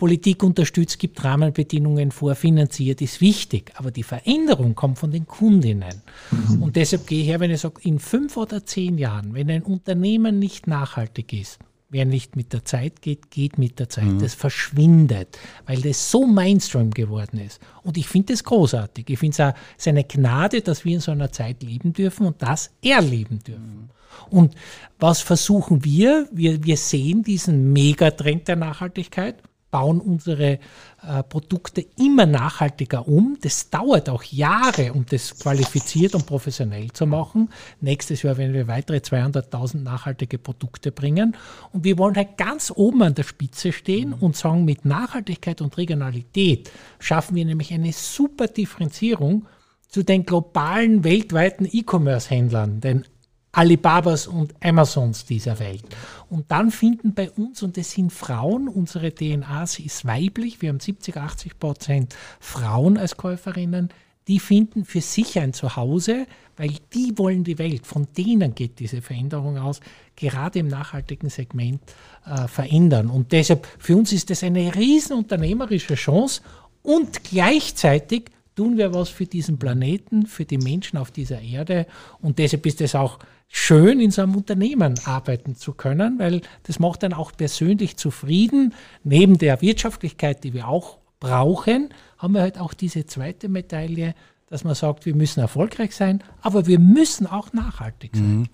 Politik 0.00 0.42
unterstützt, 0.42 0.98
gibt 0.98 1.22
Rahmenbedingungen 1.22 2.10
vor, 2.10 2.34
finanziert, 2.34 3.02
ist 3.02 3.20
wichtig. 3.20 3.70
Aber 3.74 3.90
die 3.90 4.02
Veränderung 4.02 4.74
kommt 4.74 4.98
von 4.98 5.10
den 5.10 5.26
Kundinnen. 5.26 6.02
Mhm. 6.30 6.62
Und 6.62 6.76
deshalb 6.76 7.06
gehe 7.06 7.20
ich 7.20 7.28
her, 7.28 7.38
wenn 7.38 7.50
ich 7.50 7.60
sage, 7.60 7.82
in 7.82 7.98
fünf 7.98 8.38
oder 8.38 8.64
zehn 8.64 8.96
Jahren, 8.96 9.34
wenn 9.34 9.50
ein 9.50 9.62
Unternehmen 9.62 10.38
nicht 10.38 10.66
nachhaltig 10.66 11.34
ist, 11.34 11.58
Wer 11.92 12.04
nicht 12.04 12.36
mit 12.36 12.52
der 12.52 12.64
Zeit 12.64 13.02
geht, 13.02 13.32
geht 13.32 13.58
mit 13.58 13.80
der 13.80 13.88
Zeit. 13.88 14.04
Mhm. 14.04 14.20
Das 14.20 14.34
verschwindet, 14.34 15.36
weil 15.66 15.80
das 15.80 16.08
so 16.08 16.24
Mainstream 16.24 16.92
geworden 16.92 17.40
ist. 17.40 17.60
Und 17.82 17.98
ich 17.98 18.06
finde 18.06 18.32
das 18.32 18.44
großartig. 18.44 19.10
Ich 19.10 19.18
finde 19.18 19.54
es 19.76 19.88
eine 19.88 20.04
Gnade, 20.04 20.60
dass 20.60 20.84
wir 20.84 20.94
in 20.94 21.00
so 21.00 21.10
einer 21.10 21.32
Zeit 21.32 21.64
leben 21.64 21.92
dürfen 21.92 22.26
und 22.26 22.40
das 22.42 22.70
erleben 22.80 23.40
dürfen. 23.40 23.90
Mhm. 24.30 24.38
Und 24.38 24.54
was 25.00 25.20
versuchen 25.20 25.84
wir? 25.84 26.28
wir? 26.30 26.62
Wir 26.64 26.76
sehen 26.76 27.24
diesen 27.24 27.72
Megatrend 27.72 28.46
der 28.46 28.54
Nachhaltigkeit 28.54 29.42
bauen 29.70 30.00
unsere 30.00 30.58
äh, 31.02 31.22
Produkte 31.28 31.84
immer 31.96 32.26
nachhaltiger 32.26 33.06
um. 33.06 33.38
Das 33.40 33.70
dauert 33.70 34.08
auch 34.08 34.22
Jahre, 34.24 34.92
um 34.92 35.06
das 35.06 35.38
qualifiziert 35.38 36.14
und 36.14 36.26
professionell 36.26 36.90
zu 36.92 37.06
machen. 37.06 37.50
Nächstes 37.80 38.22
Jahr 38.22 38.36
werden 38.36 38.52
wir 38.52 38.68
weitere 38.68 38.98
200.000 38.98 39.82
nachhaltige 39.82 40.38
Produkte 40.38 40.92
bringen. 40.92 41.36
Und 41.72 41.84
wir 41.84 41.98
wollen 41.98 42.16
halt 42.16 42.36
ganz 42.36 42.72
oben 42.74 43.02
an 43.02 43.14
der 43.14 43.22
Spitze 43.22 43.72
stehen 43.72 44.12
und 44.12 44.36
sagen, 44.36 44.64
mit 44.64 44.84
Nachhaltigkeit 44.84 45.60
und 45.60 45.76
Regionalität 45.76 46.70
schaffen 46.98 47.36
wir 47.36 47.44
nämlich 47.44 47.72
eine 47.72 47.92
super 47.92 48.48
Differenzierung 48.48 49.46
zu 49.88 50.02
den 50.02 50.24
globalen, 50.24 51.02
weltweiten 51.04 51.68
E-Commerce-Händlern. 51.70 52.80
Denn 52.80 53.04
Alibabas 53.52 54.26
und 54.26 54.54
Amazons 54.62 55.24
dieser 55.24 55.58
Welt. 55.58 55.84
Und 56.28 56.50
dann 56.50 56.70
finden 56.70 57.14
bei 57.14 57.30
uns, 57.30 57.62
und 57.62 57.76
das 57.76 57.90
sind 57.92 58.12
Frauen, 58.12 58.68
unsere 58.68 59.12
DNA 59.12 59.66
sie 59.66 59.86
ist 59.86 60.04
weiblich, 60.04 60.62
wir 60.62 60.68
haben 60.68 60.80
70, 60.80 61.16
80 61.16 61.58
Prozent 61.58 62.16
Frauen 62.38 62.96
als 62.96 63.16
Käuferinnen, 63.16 63.90
die 64.28 64.38
finden 64.38 64.84
für 64.84 65.00
sich 65.00 65.38
ein 65.40 65.52
Zuhause, 65.52 66.26
weil 66.56 66.74
die 66.94 67.18
wollen 67.18 67.42
die 67.42 67.58
Welt, 67.58 67.86
von 67.86 68.06
denen 68.16 68.54
geht 68.54 68.78
diese 68.78 69.02
Veränderung 69.02 69.58
aus, 69.58 69.80
gerade 70.14 70.60
im 70.60 70.68
nachhaltigen 70.68 71.30
Segment 71.30 71.80
äh, 72.26 72.46
verändern. 72.46 73.08
Und 73.08 73.32
deshalb, 73.32 73.66
für 73.78 73.96
uns 73.96 74.12
ist 74.12 74.30
das 74.30 74.44
eine 74.44 74.72
riesen 74.76 75.16
unternehmerische 75.16 75.96
Chance 75.96 76.42
und 76.82 77.24
gleichzeitig 77.24 78.30
tun 78.54 78.76
wir 78.76 78.92
was 78.92 79.08
für 79.08 79.26
diesen 79.26 79.58
Planeten, 79.58 80.26
für 80.26 80.44
die 80.44 80.58
Menschen 80.58 80.98
auf 80.98 81.10
dieser 81.10 81.40
Erde. 81.40 81.86
Und 82.20 82.38
deshalb 82.38 82.66
ist 82.66 82.80
es 82.82 82.94
auch 82.94 83.18
schön, 83.52 84.00
in 84.00 84.12
so 84.12 84.22
einem 84.22 84.36
Unternehmen 84.36 84.94
arbeiten 85.04 85.56
zu 85.56 85.74
können, 85.74 86.18
weil 86.20 86.40
das 86.62 86.78
macht 86.78 87.02
dann 87.02 87.12
auch 87.12 87.32
persönlich 87.36 87.96
zufrieden. 87.96 88.74
Neben 89.02 89.38
der 89.38 89.60
Wirtschaftlichkeit, 89.60 90.44
die 90.44 90.54
wir 90.54 90.68
auch 90.68 90.98
brauchen, 91.18 91.92
haben 92.16 92.34
wir 92.34 92.42
halt 92.42 92.58
auch 92.58 92.72
diese 92.72 93.06
zweite 93.06 93.48
Medaille, 93.48 94.14
dass 94.48 94.62
man 94.62 94.74
sagt, 94.74 95.04
wir 95.04 95.16
müssen 95.16 95.40
erfolgreich 95.40 95.94
sein, 95.94 96.22
aber 96.40 96.66
wir 96.66 96.78
müssen 96.78 97.26
auch 97.26 97.52
nachhaltig 97.52 98.12
sein. 98.14 98.38
Mhm. 98.38 98.48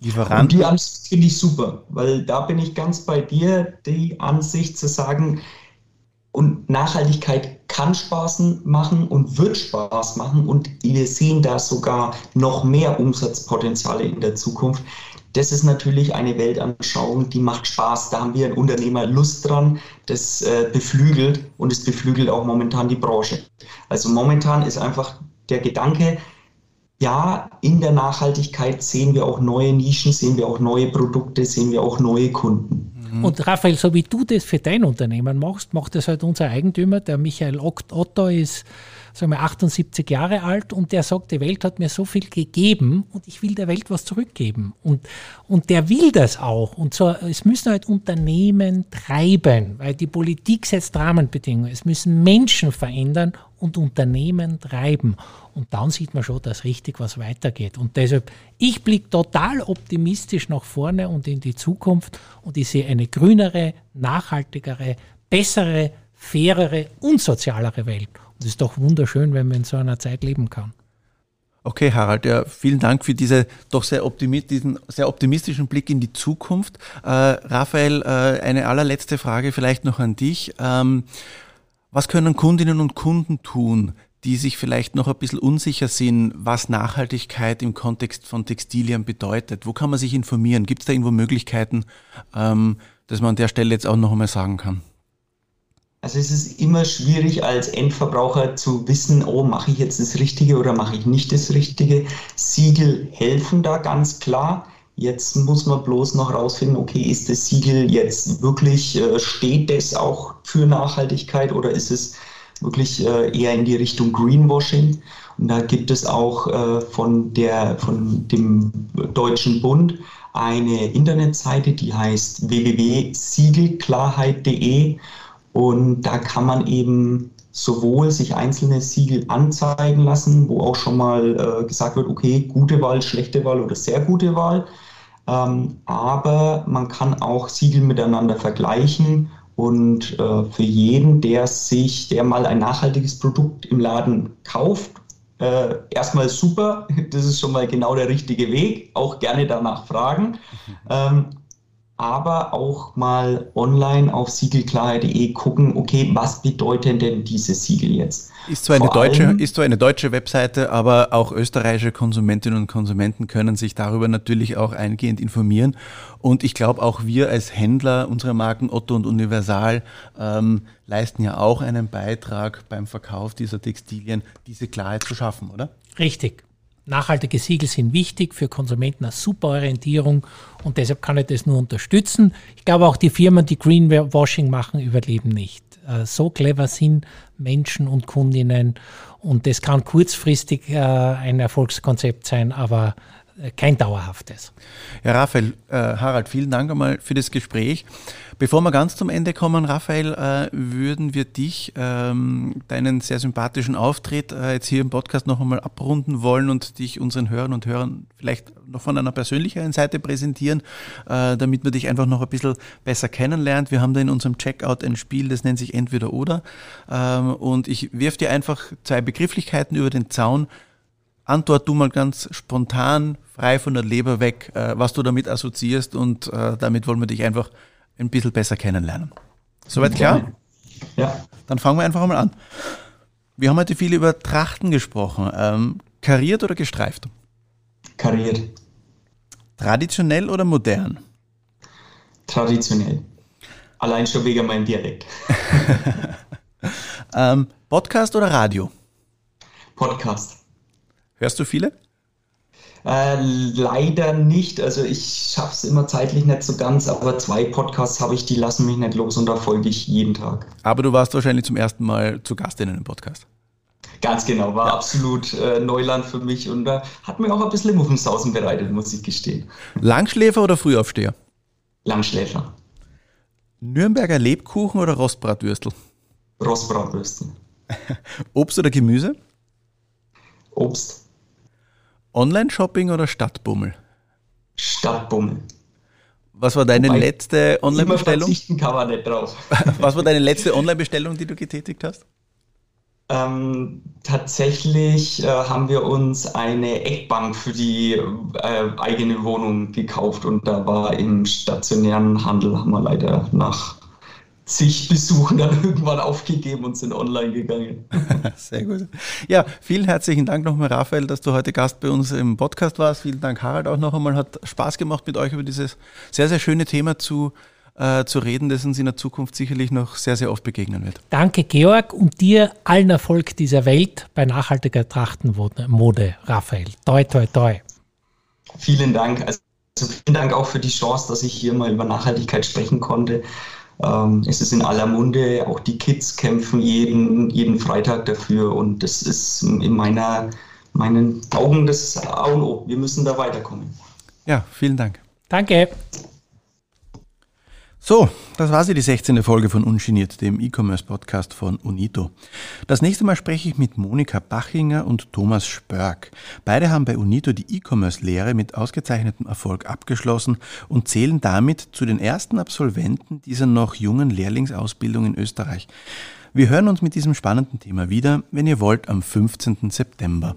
Lieferanten. 0.00 0.40
Und 0.40 0.52
die 0.52 0.64
Ansicht 0.64 1.08
finde 1.08 1.26
ich 1.26 1.36
super, 1.36 1.82
weil 1.88 2.24
da 2.24 2.42
bin 2.42 2.60
ich 2.60 2.76
ganz 2.76 3.00
bei 3.00 3.20
dir, 3.20 3.74
die 3.84 4.20
Ansicht 4.20 4.78
zu 4.78 4.86
sagen, 4.86 5.40
und 6.30 6.70
Nachhaltigkeit 6.70 7.57
kann 7.68 7.94
Spaß 7.94 8.42
machen 8.64 9.06
und 9.08 9.38
wird 9.38 9.56
Spaß 9.56 10.16
machen 10.16 10.48
und 10.48 10.68
wir 10.82 11.06
sehen 11.06 11.42
da 11.42 11.58
sogar 11.58 12.14
noch 12.34 12.64
mehr 12.64 12.98
Umsatzpotenziale 12.98 14.04
in 14.04 14.20
der 14.20 14.34
Zukunft. 14.34 14.82
Das 15.34 15.52
ist 15.52 15.62
natürlich 15.62 16.14
eine 16.14 16.36
Weltanschauung, 16.38 17.28
die 17.28 17.38
macht 17.38 17.66
Spaß. 17.66 18.10
Da 18.10 18.20
haben 18.20 18.34
wir 18.34 18.46
ein 18.46 18.54
Unternehmer 18.54 19.06
Lust 19.06 19.48
dran, 19.48 19.78
das 20.06 20.42
äh, 20.42 20.70
beflügelt 20.72 21.44
und 21.58 21.70
es 21.70 21.84
beflügelt 21.84 22.30
auch 22.30 22.44
momentan 22.44 22.88
die 22.88 22.96
Branche. 22.96 23.44
Also 23.90 24.08
momentan 24.08 24.62
ist 24.62 24.78
einfach 24.78 25.20
der 25.50 25.60
Gedanke, 25.60 26.18
ja, 27.00 27.48
in 27.60 27.80
der 27.80 27.92
Nachhaltigkeit 27.92 28.82
sehen 28.82 29.14
wir 29.14 29.24
auch 29.24 29.40
neue 29.40 29.72
Nischen, 29.72 30.12
sehen 30.12 30.36
wir 30.36 30.48
auch 30.48 30.58
neue 30.58 30.90
Produkte, 30.90 31.44
sehen 31.44 31.70
wir 31.70 31.82
auch 31.82 32.00
neue 32.00 32.32
Kunden. 32.32 32.87
Mhm. 33.10 33.24
Und 33.24 33.46
Raphael, 33.46 33.76
so 33.76 33.92
wie 33.94 34.02
du 34.02 34.24
das 34.24 34.44
für 34.44 34.58
dein 34.58 34.84
Unternehmen 34.84 35.38
machst, 35.38 35.74
macht 35.74 35.94
das 35.94 36.08
halt 36.08 36.22
unser 36.22 36.48
Eigentümer, 36.50 37.00
der 37.00 37.18
Michael 37.18 37.58
Otto 37.60 38.28
ist 38.28 38.64
sagen 39.18 39.32
wir 39.32 39.40
78 39.40 40.08
Jahre 40.08 40.42
alt 40.42 40.72
und 40.72 40.92
der 40.92 41.02
sagt, 41.02 41.32
die 41.32 41.40
Welt 41.40 41.64
hat 41.64 41.78
mir 41.78 41.88
so 41.88 42.04
viel 42.04 42.28
gegeben 42.28 43.04
und 43.12 43.26
ich 43.26 43.42
will 43.42 43.54
der 43.54 43.68
Welt 43.68 43.90
was 43.90 44.04
zurückgeben. 44.04 44.74
Und, 44.82 45.00
und 45.48 45.70
der 45.70 45.88
will 45.88 46.12
das 46.12 46.38
auch. 46.38 46.74
Und 46.74 46.94
so, 46.94 47.10
es 47.10 47.44
müssen 47.44 47.70
halt 47.70 47.88
Unternehmen 47.88 48.84
treiben, 48.90 49.74
weil 49.78 49.94
die 49.94 50.06
Politik 50.06 50.66
setzt 50.66 50.96
Rahmenbedingungen. 50.96 51.70
Es 51.70 51.84
müssen 51.84 52.22
Menschen 52.22 52.72
verändern 52.72 53.32
und 53.58 53.76
Unternehmen 53.76 54.60
treiben. 54.60 55.16
Und 55.54 55.68
dann 55.70 55.90
sieht 55.90 56.14
man 56.14 56.22
schon, 56.22 56.42
dass 56.42 56.64
richtig 56.64 57.00
was 57.00 57.18
weitergeht. 57.18 57.78
Und 57.78 57.96
deshalb, 57.96 58.30
ich 58.58 58.82
blicke 58.82 59.10
total 59.10 59.60
optimistisch 59.62 60.48
nach 60.48 60.64
vorne 60.64 61.08
und 61.08 61.26
in 61.26 61.40
die 61.40 61.54
Zukunft 61.54 62.18
und 62.42 62.56
ich 62.56 62.68
sehe 62.68 62.86
eine 62.86 63.06
grünere, 63.06 63.74
nachhaltigere, 63.94 64.96
bessere, 65.28 65.92
fairere 66.14 66.88
und 67.00 67.20
sozialere 67.20 67.86
Welt. 67.86 68.08
Und 68.34 68.40
es 68.40 68.46
ist 68.46 68.60
doch 68.60 68.78
wunderschön, 68.78 69.34
wenn 69.34 69.48
man 69.48 69.58
in 69.58 69.64
so 69.64 69.76
einer 69.76 69.98
Zeit 69.98 70.24
leben 70.24 70.50
kann. 70.50 70.72
Okay, 71.64 71.92
Harald, 71.92 72.24
ja, 72.24 72.44
vielen 72.46 72.78
Dank 72.78 73.04
für 73.04 73.14
diese 73.14 73.46
doch 73.70 73.82
sehr 73.82 74.08
diesen 74.08 74.78
sehr 74.88 75.06
optimistischen 75.06 75.66
Blick 75.66 75.90
in 75.90 76.00
die 76.00 76.12
Zukunft. 76.12 76.78
Äh, 77.02 77.10
Raphael, 77.10 78.00
äh, 78.02 78.40
eine 78.40 78.68
allerletzte 78.68 79.18
Frage 79.18 79.52
vielleicht 79.52 79.84
noch 79.84 79.98
an 79.98 80.16
dich. 80.16 80.54
Ähm, 80.58 81.04
was 81.90 82.08
können 82.08 82.36
Kundinnen 82.36 82.80
und 82.80 82.94
Kunden 82.94 83.42
tun, 83.42 83.92
die 84.24 84.36
sich 84.36 84.56
vielleicht 84.56 84.94
noch 84.96 85.08
ein 85.08 85.16
bisschen 85.16 85.38
unsicher 85.38 85.88
sind, 85.88 86.32
was 86.34 86.68
Nachhaltigkeit 86.68 87.62
im 87.62 87.74
Kontext 87.74 88.26
von 88.26 88.44
Textilien 88.44 89.04
bedeutet? 89.04 89.64
Wo 89.64 89.72
kann 89.72 89.90
man 89.90 89.98
sich 89.98 90.12
informieren? 90.14 90.66
Gibt 90.66 90.82
es 90.82 90.86
da 90.86 90.92
irgendwo 90.92 91.10
Möglichkeiten, 91.10 91.84
ähm, 92.34 92.78
dass 93.06 93.20
man 93.20 93.30
an 93.30 93.36
der 93.36 93.48
Stelle 93.48 93.70
jetzt 93.70 93.86
auch 93.86 93.96
noch 93.96 94.12
einmal 94.12 94.28
sagen 94.28 94.56
kann? 94.56 94.82
Also 96.00 96.18
es 96.18 96.30
ist 96.30 96.60
immer 96.60 96.84
schwierig 96.84 97.42
als 97.42 97.68
Endverbraucher 97.68 98.54
zu 98.54 98.86
wissen, 98.86 99.24
oh, 99.24 99.42
mache 99.42 99.72
ich 99.72 99.78
jetzt 99.78 99.98
das 99.98 100.18
Richtige 100.18 100.56
oder 100.56 100.72
mache 100.72 100.94
ich 100.94 101.06
nicht 101.06 101.32
das 101.32 101.50
Richtige. 101.52 102.06
Siegel 102.36 103.08
helfen 103.12 103.62
da 103.62 103.78
ganz 103.78 104.20
klar. 104.20 104.68
Jetzt 105.00 105.36
muss 105.36 105.64
man 105.64 105.84
bloß 105.84 106.16
noch 106.16 106.34
rausfinden, 106.34 106.76
okay, 106.76 107.02
ist 107.02 107.28
das 107.28 107.46
Siegel 107.46 107.88
jetzt 107.88 108.42
wirklich, 108.42 108.96
äh, 108.96 109.20
steht 109.20 109.70
das 109.70 109.94
auch 109.94 110.34
für 110.42 110.66
Nachhaltigkeit 110.66 111.52
oder 111.52 111.70
ist 111.70 111.92
es 111.92 112.16
wirklich 112.60 113.06
äh, 113.06 113.30
eher 113.30 113.54
in 113.54 113.64
die 113.64 113.76
Richtung 113.76 114.12
Greenwashing? 114.12 115.00
Und 115.38 115.46
da 115.46 115.60
gibt 115.60 115.92
es 115.92 116.04
auch 116.04 116.48
äh, 116.48 116.80
von, 116.80 117.32
der, 117.32 117.78
von 117.78 118.26
dem 118.26 118.72
Deutschen 119.14 119.62
Bund 119.62 119.94
eine 120.32 120.86
Internetseite, 120.86 121.74
die 121.74 121.94
heißt 121.94 122.50
www.siegelklarheit.de 122.50 124.96
und 125.52 126.02
da 126.02 126.18
kann 126.18 126.44
man 126.44 126.66
eben 126.66 127.30
sowohl 127.52 128.10
sich 128.10 128.34
einzelne 128.34 128.80
Siegel 128.80 129.24
anzeigen 129.28 130.02
lassen, 130.02 130.48
wo 130.48 130.58
auch 130.60 130.74
schon 130.74 130.96
mal 130.96 131.62
äh, 131.62 131.64
gesagt 131.64 131.94
wird, 131.94 132.08
okay, 132.08 132.48
gute 132.48 132.80
Wahl, 132.80 133.00
schlechte 133.00 133.44
Wahl 133.44 133.60
oder 133.60 133.76
sehr 133.76 134.00
gute 134.00 134.34
Wahl. 134.34 134.66
Ähm, 135.28 135.82
aber 135.84 136.64
man 136.66 136.88
kann 136.88 137.20
auch 137.20 137.50
Siegel 137.50 137.82
miteinander 137.82 138.36
vergleichen 138.36 139.30
und 139.56 140.18
äh, 140.18 140.44
für 140.44 140.62
jeden, 140.62 141.20
der 141.20 141.46
sich, 141.46 142.08
der 142.08 142.24
mal 142.24 142.46
ein 142.46 142.58
nachhaltiges 142.58 143.18
Produkt 143.18 143.66
im 143.66 143.78
Laden 143.78 144.30
kauft, 144.44 144.92
äh, 145.38 145.74
erstmal 145.90 146.30
super, 146.30 146.88
das 147.10 147.26
ist 147.26 147.40
schon 147.40 147.52
mal 147.52 147.66
genau 147.66 147.94
der 147.94 148.08
richtige 148.08 148.50
Weg, 148.50 148.90
auch 148.94 149.18
gerne 149.18 149.46
danach 149.46 149.86
fragen. 149.86 150.38
Mhm. 150.66 150.76
Ähm, 150.88 151.26
aber 151.98 152.54
auch 152.54 152.94
mal 152.94 153.50
online 153.56 154.14
auf 154.14 154.30
siegelklarheit.de 154.30 155.32
gucken, 155.32 155.76
okay, 155.76 156.10
was 156.14 156.40
bedeuten 156.42 157.00
denn 157.00 157.24
diese 157.24 157.56
Siegel 157.56 157.90
jetzt? 157.90 158.30
Ist 158.48 158.64
zwar, 158.64 158.76
eine 158.76 158.88
deutsche, 158.88 159.36
ist 159.38 159.56
zwar 159.56 159.64
eine 159.64 159.76
deutsche 159.76 160.12
Webseite, 160.12 160.70
aber 160.70 161.08
auch 161.12 161.32
österreichische 161.32 161.90
Konsumentinnen 161.90 162.56
und 162.56 162.66
Konsumenten 162.68 163.26
können 163.26 163.56
sich 163.56 163.74
darüber 163.74 164.06
natürlich 164.06 164.56
auch 164.56 164.72
eingehend 164.72 165.20
informieren. 165.20 165.76
Und 166.20 166.44
ich 166.44 166.54
glaube, 166.54 166.82
auch 166.82 167.04
wir 167.04 167.30
als 167.30 167.54
Händler 167.54 168.08
unserer 168.08 168.32
Marken 168.32 168.70
Otto 168.70 168.94
und 168.94 169.04
Universal 169.04 169.82
ähm, 170.18 170.62
leisten 170.86 171.24
ja 171.24 171.36
auch 171.36 171.60
einen 171.62 171.88
Beitrag 171.88 172.68
beim 172.68 172.86
Verkauf 172.86 173.34
dieser 173.34 173.60
Textilien, 173.60 174.22
diese 174.46 174.68
Klarheit 174.68 175.02
zu 175.02 175.16
schaffen, 175.16 175.50
oder? 175.50 175.70
Richtig. 175.98 176.44
Nachhaltige 176.88 177.38
Siegel 177.38 177.68
sind 177.68 177.92
wichtig 177.92 178.34
für 178.34 178.48
Konsumenten 178.48 179.04
eine 179.04 179.12
super 179.12 179.48
Orientierung 179.48 180.26
und 180.64 180.78
deshalb 180.78 181.02
kann 181.02 181.18
ich 181.18 181.26
das 181.26 181.44
nur 181.44 181.58
unterstützen. 181.58 182.34
Ich 182.56 182.64
glaube 182.64 182.86
auch 182.86 182.96
die 182.96 183.10
Firmen, 183.10 183.44
die 183.44 183.58
Greenwashing 183.58 184.48
machen, 184.48 184.80
überleben 184.80 185.28
nicht. 185.28 185.64
Äh, 185.86 186.06
so 186.06 186.30
clever 186.30 186.66
sind 186.66 187.06
Menschen 187.36 187.88
und 187.88 188.06
Kundinnen 188.06 188.74
und 189.20 189.46
das 189.46 189.60
kann 189.60 189.84
kurzfristig 189.84 190.70
äh, 190.70 190.78
ein 190.78 191.40
Erfolgskonzept 191.40 192.26
sein, 192.26 192.52
aber 192.52 192.94
kein 193.56 193.78
dauerhaftes. 193.78 194.52
Ja, 195.04 195.12
Raphael, 195.12 195.54
äh, 195.68 195.76
Harald, 195.76 196.28
vielen 196.28 196.50
Dank 196.50 196.70
einmal 196.70 196.98
für 197.00 197.14
das 197.14 197.30
Gespräch. 197.30 197.84
Bevor 198.38 198.60
wir 198.60 198.70
ganz 198.70 198.94
zum 198.94 199.10
Ende 199.10 199.32
kommen, 199.32 199.64
Raphael, 199.64 200.14
äh, 200.14 200.48
würden 200.52 201.12
wir 201.12 201.24
dich, 201.24 201.72
ähm, 201.74 202.62
deinen 202.68 203.00
sehr 203.00 203.18
sympathischen 203.18 203.74
Auftritt 203.74 204.30
äh, 204.30 204.52
jetzt 204.52 204.68
hier 204.68 204.80
im 204.80 204.90
Podcast 204.90 205.26
noch 205.26 205.40
einmal 205.40 205.58
abrunden 205.58 206.22
wollen 206.22 206.48
und 206.48 206.78
dich 206.78 207.00
unseren 207.00 207.30
Hörern 207.30 207.52
und 207.52 207.66
Hörern 207.66 208.06
vielleicht 208.16 208.52
noch 208.68 208.80
von 208.80 208.96
einer 208.96 209.10
persönlicheren 209.10 209.72
Seite 209.72 209.98
präsentieren, 209.98 210.62
äh, 211.08 211.36
damit 211.36 211.64
man 211.64 211.72
dich 211.72 211.88
einfach 211.88 212.06
noch 212.06 212.22
ein 212.22 212.28
bisschen 212.28 212.54
besser 212.84 213.08
kennenlernt. 213.08 213.72
Wir 213.72 213.80
haben 213.80 213.92
da 213.92 214.00
in 214.00 214.10
unserem 214.10 214.38
Checkout 214.38 214.84
ein 214.84 214.94
Spiel, 214.94 215.28
das 215.28 215.42
nennt 215.42 215.58
sich 215.58 215.74
Entweder 215.74 216.12
oder. 216.12 216.44
Ähm, 216.88 217.34
und 217.34 217.66
ich 217.66 217.90
wirf 217.92 218.16
dir 218.18 218.30
einfach 218.30 218.72
zwei 218.84 219.00
Begrifflichkeiten 219.00 219.76
über 219.76 219.90
den 219.90 220.10
Zaun. 220.10 220.46
Antwort 221.28 221.68
du 221.68 221.74
mal 221.74 221.90
ganz 221.90 222.26
spontan, 222.30 223.18
frei 223.34 223.58
von 223.58 223.74
der 223.74 223.84
Leber 223.84 224.18
weg, 224.18 224.50
äh, 224.54 224.72
was 224.76 224.94
du 224.94 225.02
damit 225.02 225.28
assoziierst 225.28 225.94
und 225.94 226.32
äh, 226.32 226.56
damit 226.56 226.86
wollen 226.86 227.00
wir 227.00 227.06
dich 227.06 227.22
einfach 227.22 227.50
ein 227.98 228.08
bisschen 228.08 228.32
besser 228.32 228.56
kennenlernen. 228.56 229.12
Soweit 229.66 229.94
klar? 229.94 230.32
Ja. 230.96 231.24
Dann 231.46 231.58
fangen 231.58 231.78
wir 231.78 231.84
einfach 231.84 232.06
mal 232.06 232.16
an. 232.16 232.30
Wir 233.36 233.50
haben 233.50 233.58
heute 233.58 233.74
viel 233.74 233.92
über 233.92 234.18
Trachten 234.18 234.70
gesprochen. 234.70 235.30
Ähm, 235.34 235.80
kariert 236.00 236.42
oder 236.44 236.54
gestreift? 236.54 237.08
Kariert. 237.98 238.40
Traditionell 239.58 240.30
oder 240.30 240.44
modern? 240.44 240.98
Traditionell. 242.26 243.02
Allein 243.78 244.06
schon 244.06 244.24
wegen 244.24 244.46
meinem 244.46 244.64
Dialekt. 244.64 245.04
ähm, 247.14 247.48
Podcast 247.68 248.16
oder 248.16 248.30
Radio? 248.30 248.70
Podcast. 249.76 250.37
Hörst 251.18 251.38
du 251.38 251.44
viele? 251.44 251.72
Äh, 252.84 253.20
leider 253.20 254.12
nicht. 254.12 254.60
Also 254.60 254.82
ich 254.84 255.32
schaffe 255.32 255.52
es 255.52 255.64
immer 255.64 255.86
zeitlich 255.86 256.24
nicht 256.24 256.42
so 256.42 256.56
ganz, 256.56 256.88
aber 256.88 257.18
zwei 257.18 257.44
Podcasts 257.44 258.00
habe 258.00 258.14
ich, 258.14 258.24
die 258.24 258.36
lassen 258.36 258.66
mich 258.66 258.76
nicht 258.76 258.94
los 258.94 259.16
und 259.16 259.26
da 259.26 259.36
folge 259.36 259.68
ich 259.68 259.86
jeden 259.88 260.14
Tag. 260.14 260.46
Aber 260.62 260.82
du 260.82 260.92
warst 260.92 261.12
wahrscheinlich 261.14 261.44
zum 261.44 261.56
ersten 261.56 261.84
Mal 261.84 262.22
zu 262.22 262.36
Gast 262.36 262.60
in 262.60 262.68
einem 262.68 262.84
Podcast. 262.84 263.26
Ganz 264.00 264.24
genau, 264.26 264.54
war 264.54 264.68
ja. 264.68 264.74
absolut 264.74 265.34
äh, 265.34 265.58
Neuland 265.58 266.04
für 266.04 266.18
mich 266.18 266.48
und 266.48 266.66
äh, 266.68 266.80
hat 267.02 267.18
mir 267.18 267.32
auch 267.34 267.40
ein 267.40 267.50
bisschen 267.50 267.74
Muffensausen 267.74 268.32
bereitet, 268.32 268.70
muss 268.70 268.92
ich 268.92 269.02
gestehen. 269.02 269.50
Langschläfer 269.80 270.42
oder 270.42 270.56
Frühaufsteher? 270.56 271.14
Langschläfer. 271.84 272.54
Nürnberger 273.60 274.20
Lebkuchen 274.20 274.80
oder 274.80 274.92
Rostbratwürstel? 274.92 275.72
Rostbratwürstel. 276.40 277.28
Obst 278.34 278.58
oder 278.58 278.70
Gemüse? 278.70 279.16
Obst. 280.52 281.07
Online-Shopping 282.18 282.90
oder 282.90 283.06
Stadtbummel? 283.06 283.74
Stadtbummel. 284.56 285.36
Was 286.32 286.56
war 286.56 286.64
deine 286.64 286.88
Wobei 286.88 286.98
letzte 286.98 287.58
Online-Bestellung? 287.62 288.28
verzichten 288.28 288.56
kann 288.56 288.74
man 288.74 288.88
nicht 288.88 289.06
drauf. 289.06 289.36
Was 289.78 289.94
war 289.94 290.02
deine 290.02 290.18
letzte 290.18 290.54
Online-Bestellung, 290.54 291.16
die 291.16 291.26
du 291.26 291.36
getätigt 291.36 291.82
hast? 291.84 292.06
Ähm, 293.08 293.82
tatsächlich 294.02 295.22
äh, 295.22 295.28
haben 295.28 295.68
wir 295.68 295.84
uns 295.84 296.34
eine 296.34 296.84
Eckbank 296.84 297.34
für 297.34 297.52
die 297.52 297.94
äh, 297.94 298.70
eigene 298.78 299.22
Wohnung 299.22 299.72
gekauft 299.72 300.24
und 300.24 300.46
da 300.46 300.66
war 300.66 300.98
im 300.98 301.24
stationären 301.24 302.24
Handel, 302.24 302.58
haben 302.58 302.70
wir 302.70 302.82
leider 302.82 303.28
nach 303.32 303.77
zig 304.48 304.88
Besuchen 304.88 305.38
dann 305.38 305.62
irgendwann 305.62 306.00
aufgegeben 306.00 306.64
und 306.64 306.76
sind 306.76 306.92
online 306.92 307.32
gegangen. 307.32 307.84
Sehr 308.36 308.64
gut. 308.64 308.88
Ja, 309.28 309.44
vielen 309.60 309.84
herzlichen 309.84 310.26
Dank 310.26 310.44
nochmal, 310.44 310.68
Raphael, 310.68 311.06
dass 311.06 311.20
du 311.20 311.32
heute 311.32 311.52
Gast 311.52 311.80
bei 311.80 311.90
uns 311.90 312.12
im 312.12 312.36
Podcast 312.36 312.78
warst. 312.78 313.02
Vielen 313.02 313.20
Dank, 313.20 313.42
Harald, 313.42 313.68
auch 313.68 313.76
noch 313.76 313.92
einmal. 313.92 314.16
Hat 314.16 314.40
Spaß 314.42 314.78
gemacht, 314.78 315.06
mit 315.06 315.16
euch 315.16 315.32
über 315.32 315.42
dieses 315.42 315.76
sehr, 316.10 316.28
sehr 316.28 316.38
schöne 316.38 316.64
Thema 316.64 316.98
zu, 316.98 317.32
äh, 317.76 318.04
zu 318.06 318.20
reden, 318.20 318.48
das 318.48 318.64
uns 318.64 318.78
in 318.78 318.86
der 318.86 318.96
Zukunft 318.96 319.36
sicherlich 319.36 319.70
noch 319.70 319.96
sehr, 319.96 320.16
sehr 320.16 320.32
oft 320.32 320.44
begegnen 320.44 320.84
wird. 320.84 321.00
Danke, 321.10 321.44
Georg, 321.44 321.92
und 321.92 322.20
dir 322.20 322.50
allen 322.64 322.88
Erfolg 322.88 323.36
dieser 323.36 323.66
Welt 323.66 324.08
bei 324.14 324.24
nachhaltiger 324.24 324.88
Trachtenmode, 324.88 326.16
Raphael. 326.24 326.68
Toi, 326.86 327.04
toi, 327.04 327.26
toi. 327.26 327.60
Vielen 328.58 328.94
Dank. 328.94 329.26
Also 329.26 329.40
vielen 329.78 330.14
Dank 330.14 330.32
auch 330.32 330.46
für 330.46 330.58
die 330.58 330.70
Chance, 330.70 331.08
dass 331.08 331.22
ich 331.22 331.34
hier 331.34 331.52
mal 331.52 331.70
über 331.70 331.84
Nachhaltigkeit 331.84 332.46
sprechen 332.46 332.80
konnte. 332.80 333.22
Ähm, 333.82 334.24
es 334.26 334.40
ist 334.40 334.52
in 334.52 334.62
aller 334.62 334.86
Munde, 334.86 335.44
auch 335.46 335.60
die 335.60 335.78
Kids 335.78 336.16
kämpfen 336.16 336.60
jeden, 336.60 337.30
jeden 337.30 337.58
Freitag 337.58 338.06
dafür 338.06 338.54
und 338.54 338.82
das 338.82 339.02
ist 339.02 339.42
in 339.42 339.74
meiner, 339.74 340.30
meinen 340.72 341.20
Augen 341.34 341.66
das 341.66 341.96
A 342.06 342.24
und 342.24 342.42
O. 342.42 342.64
Wir 342.66 342.76
müssen 342.76 343.04
da 343.04 343.16
weiterkommen. 343.16 343.68
Ja, 344.26 344.44
vielen 344.50 344.76
Dank. 344.76 344.98
Danke. 345.28 345.68
So, 347.88 348.06
das 348.36 348.52
war 348.52 348.64
sie, 348.64 348.74
die 348.74 348.82
16. 348.82 349.22
Folge 349.22 349.48
von 349.48 349.64
Ungeniert, 349.64 350.20
dem 350.20 350.40
E-Commerce-Podcast 350.40 351.32
von 351.32 351.56
Unito. 351.56 352.10
Das 352.66 352.82
nächste 352.82 353.02
Mal 353.04 353.16
spreche 353.16 353.48
ich 353.48 353.56
mit 353.56 353.78
Monika 353.78 354.20
Bachinger 354.20 354.86
und 354.86 355.10
Thomas 355.10 355.46
Spörk. 355.46 356.10
Beide 356.44 356.68
haben 356.68 356.84
bei 356.84 356.98
Unito 356.98 357.32
die 357.32 357.46
E-Commerce-Lehre 357.48 358.34
mit 358.34 358.56
ausgezeichnetem 358.56 359.24
Erfolg 359.24 359.64
abgeschlossen 359.64 360.36
und 360.68 360.86
zählen 360.86 361.22
damit 361.22 361.66
zu 361.72 361.86
den 361.86 361.98
ersten 361.98 362.38
Absolventen 362.38 363.22
dieser 363.22 363.46
noch 363.46 363.74
jungen 363.74 364.10
Lehrlingsausbildung 364.10 365.06
in 365.06 365.14
Österreich. 365.14 365.66
Wir 366.34 366.50
hören 366.50 366.68
uns 366.68 366.82
mit 366.82 366.94
diesem 366.94 367.14
spannenden 367.14 367.58
Thema 367.58 367.88
wieder, 367.88 368.22
wenn 368.30 368.46
ihr 368.46 368.60
wollt, 368.60 368.90
am 368.90 369.00
15. 369.00 369.70
September. 369.70 370.36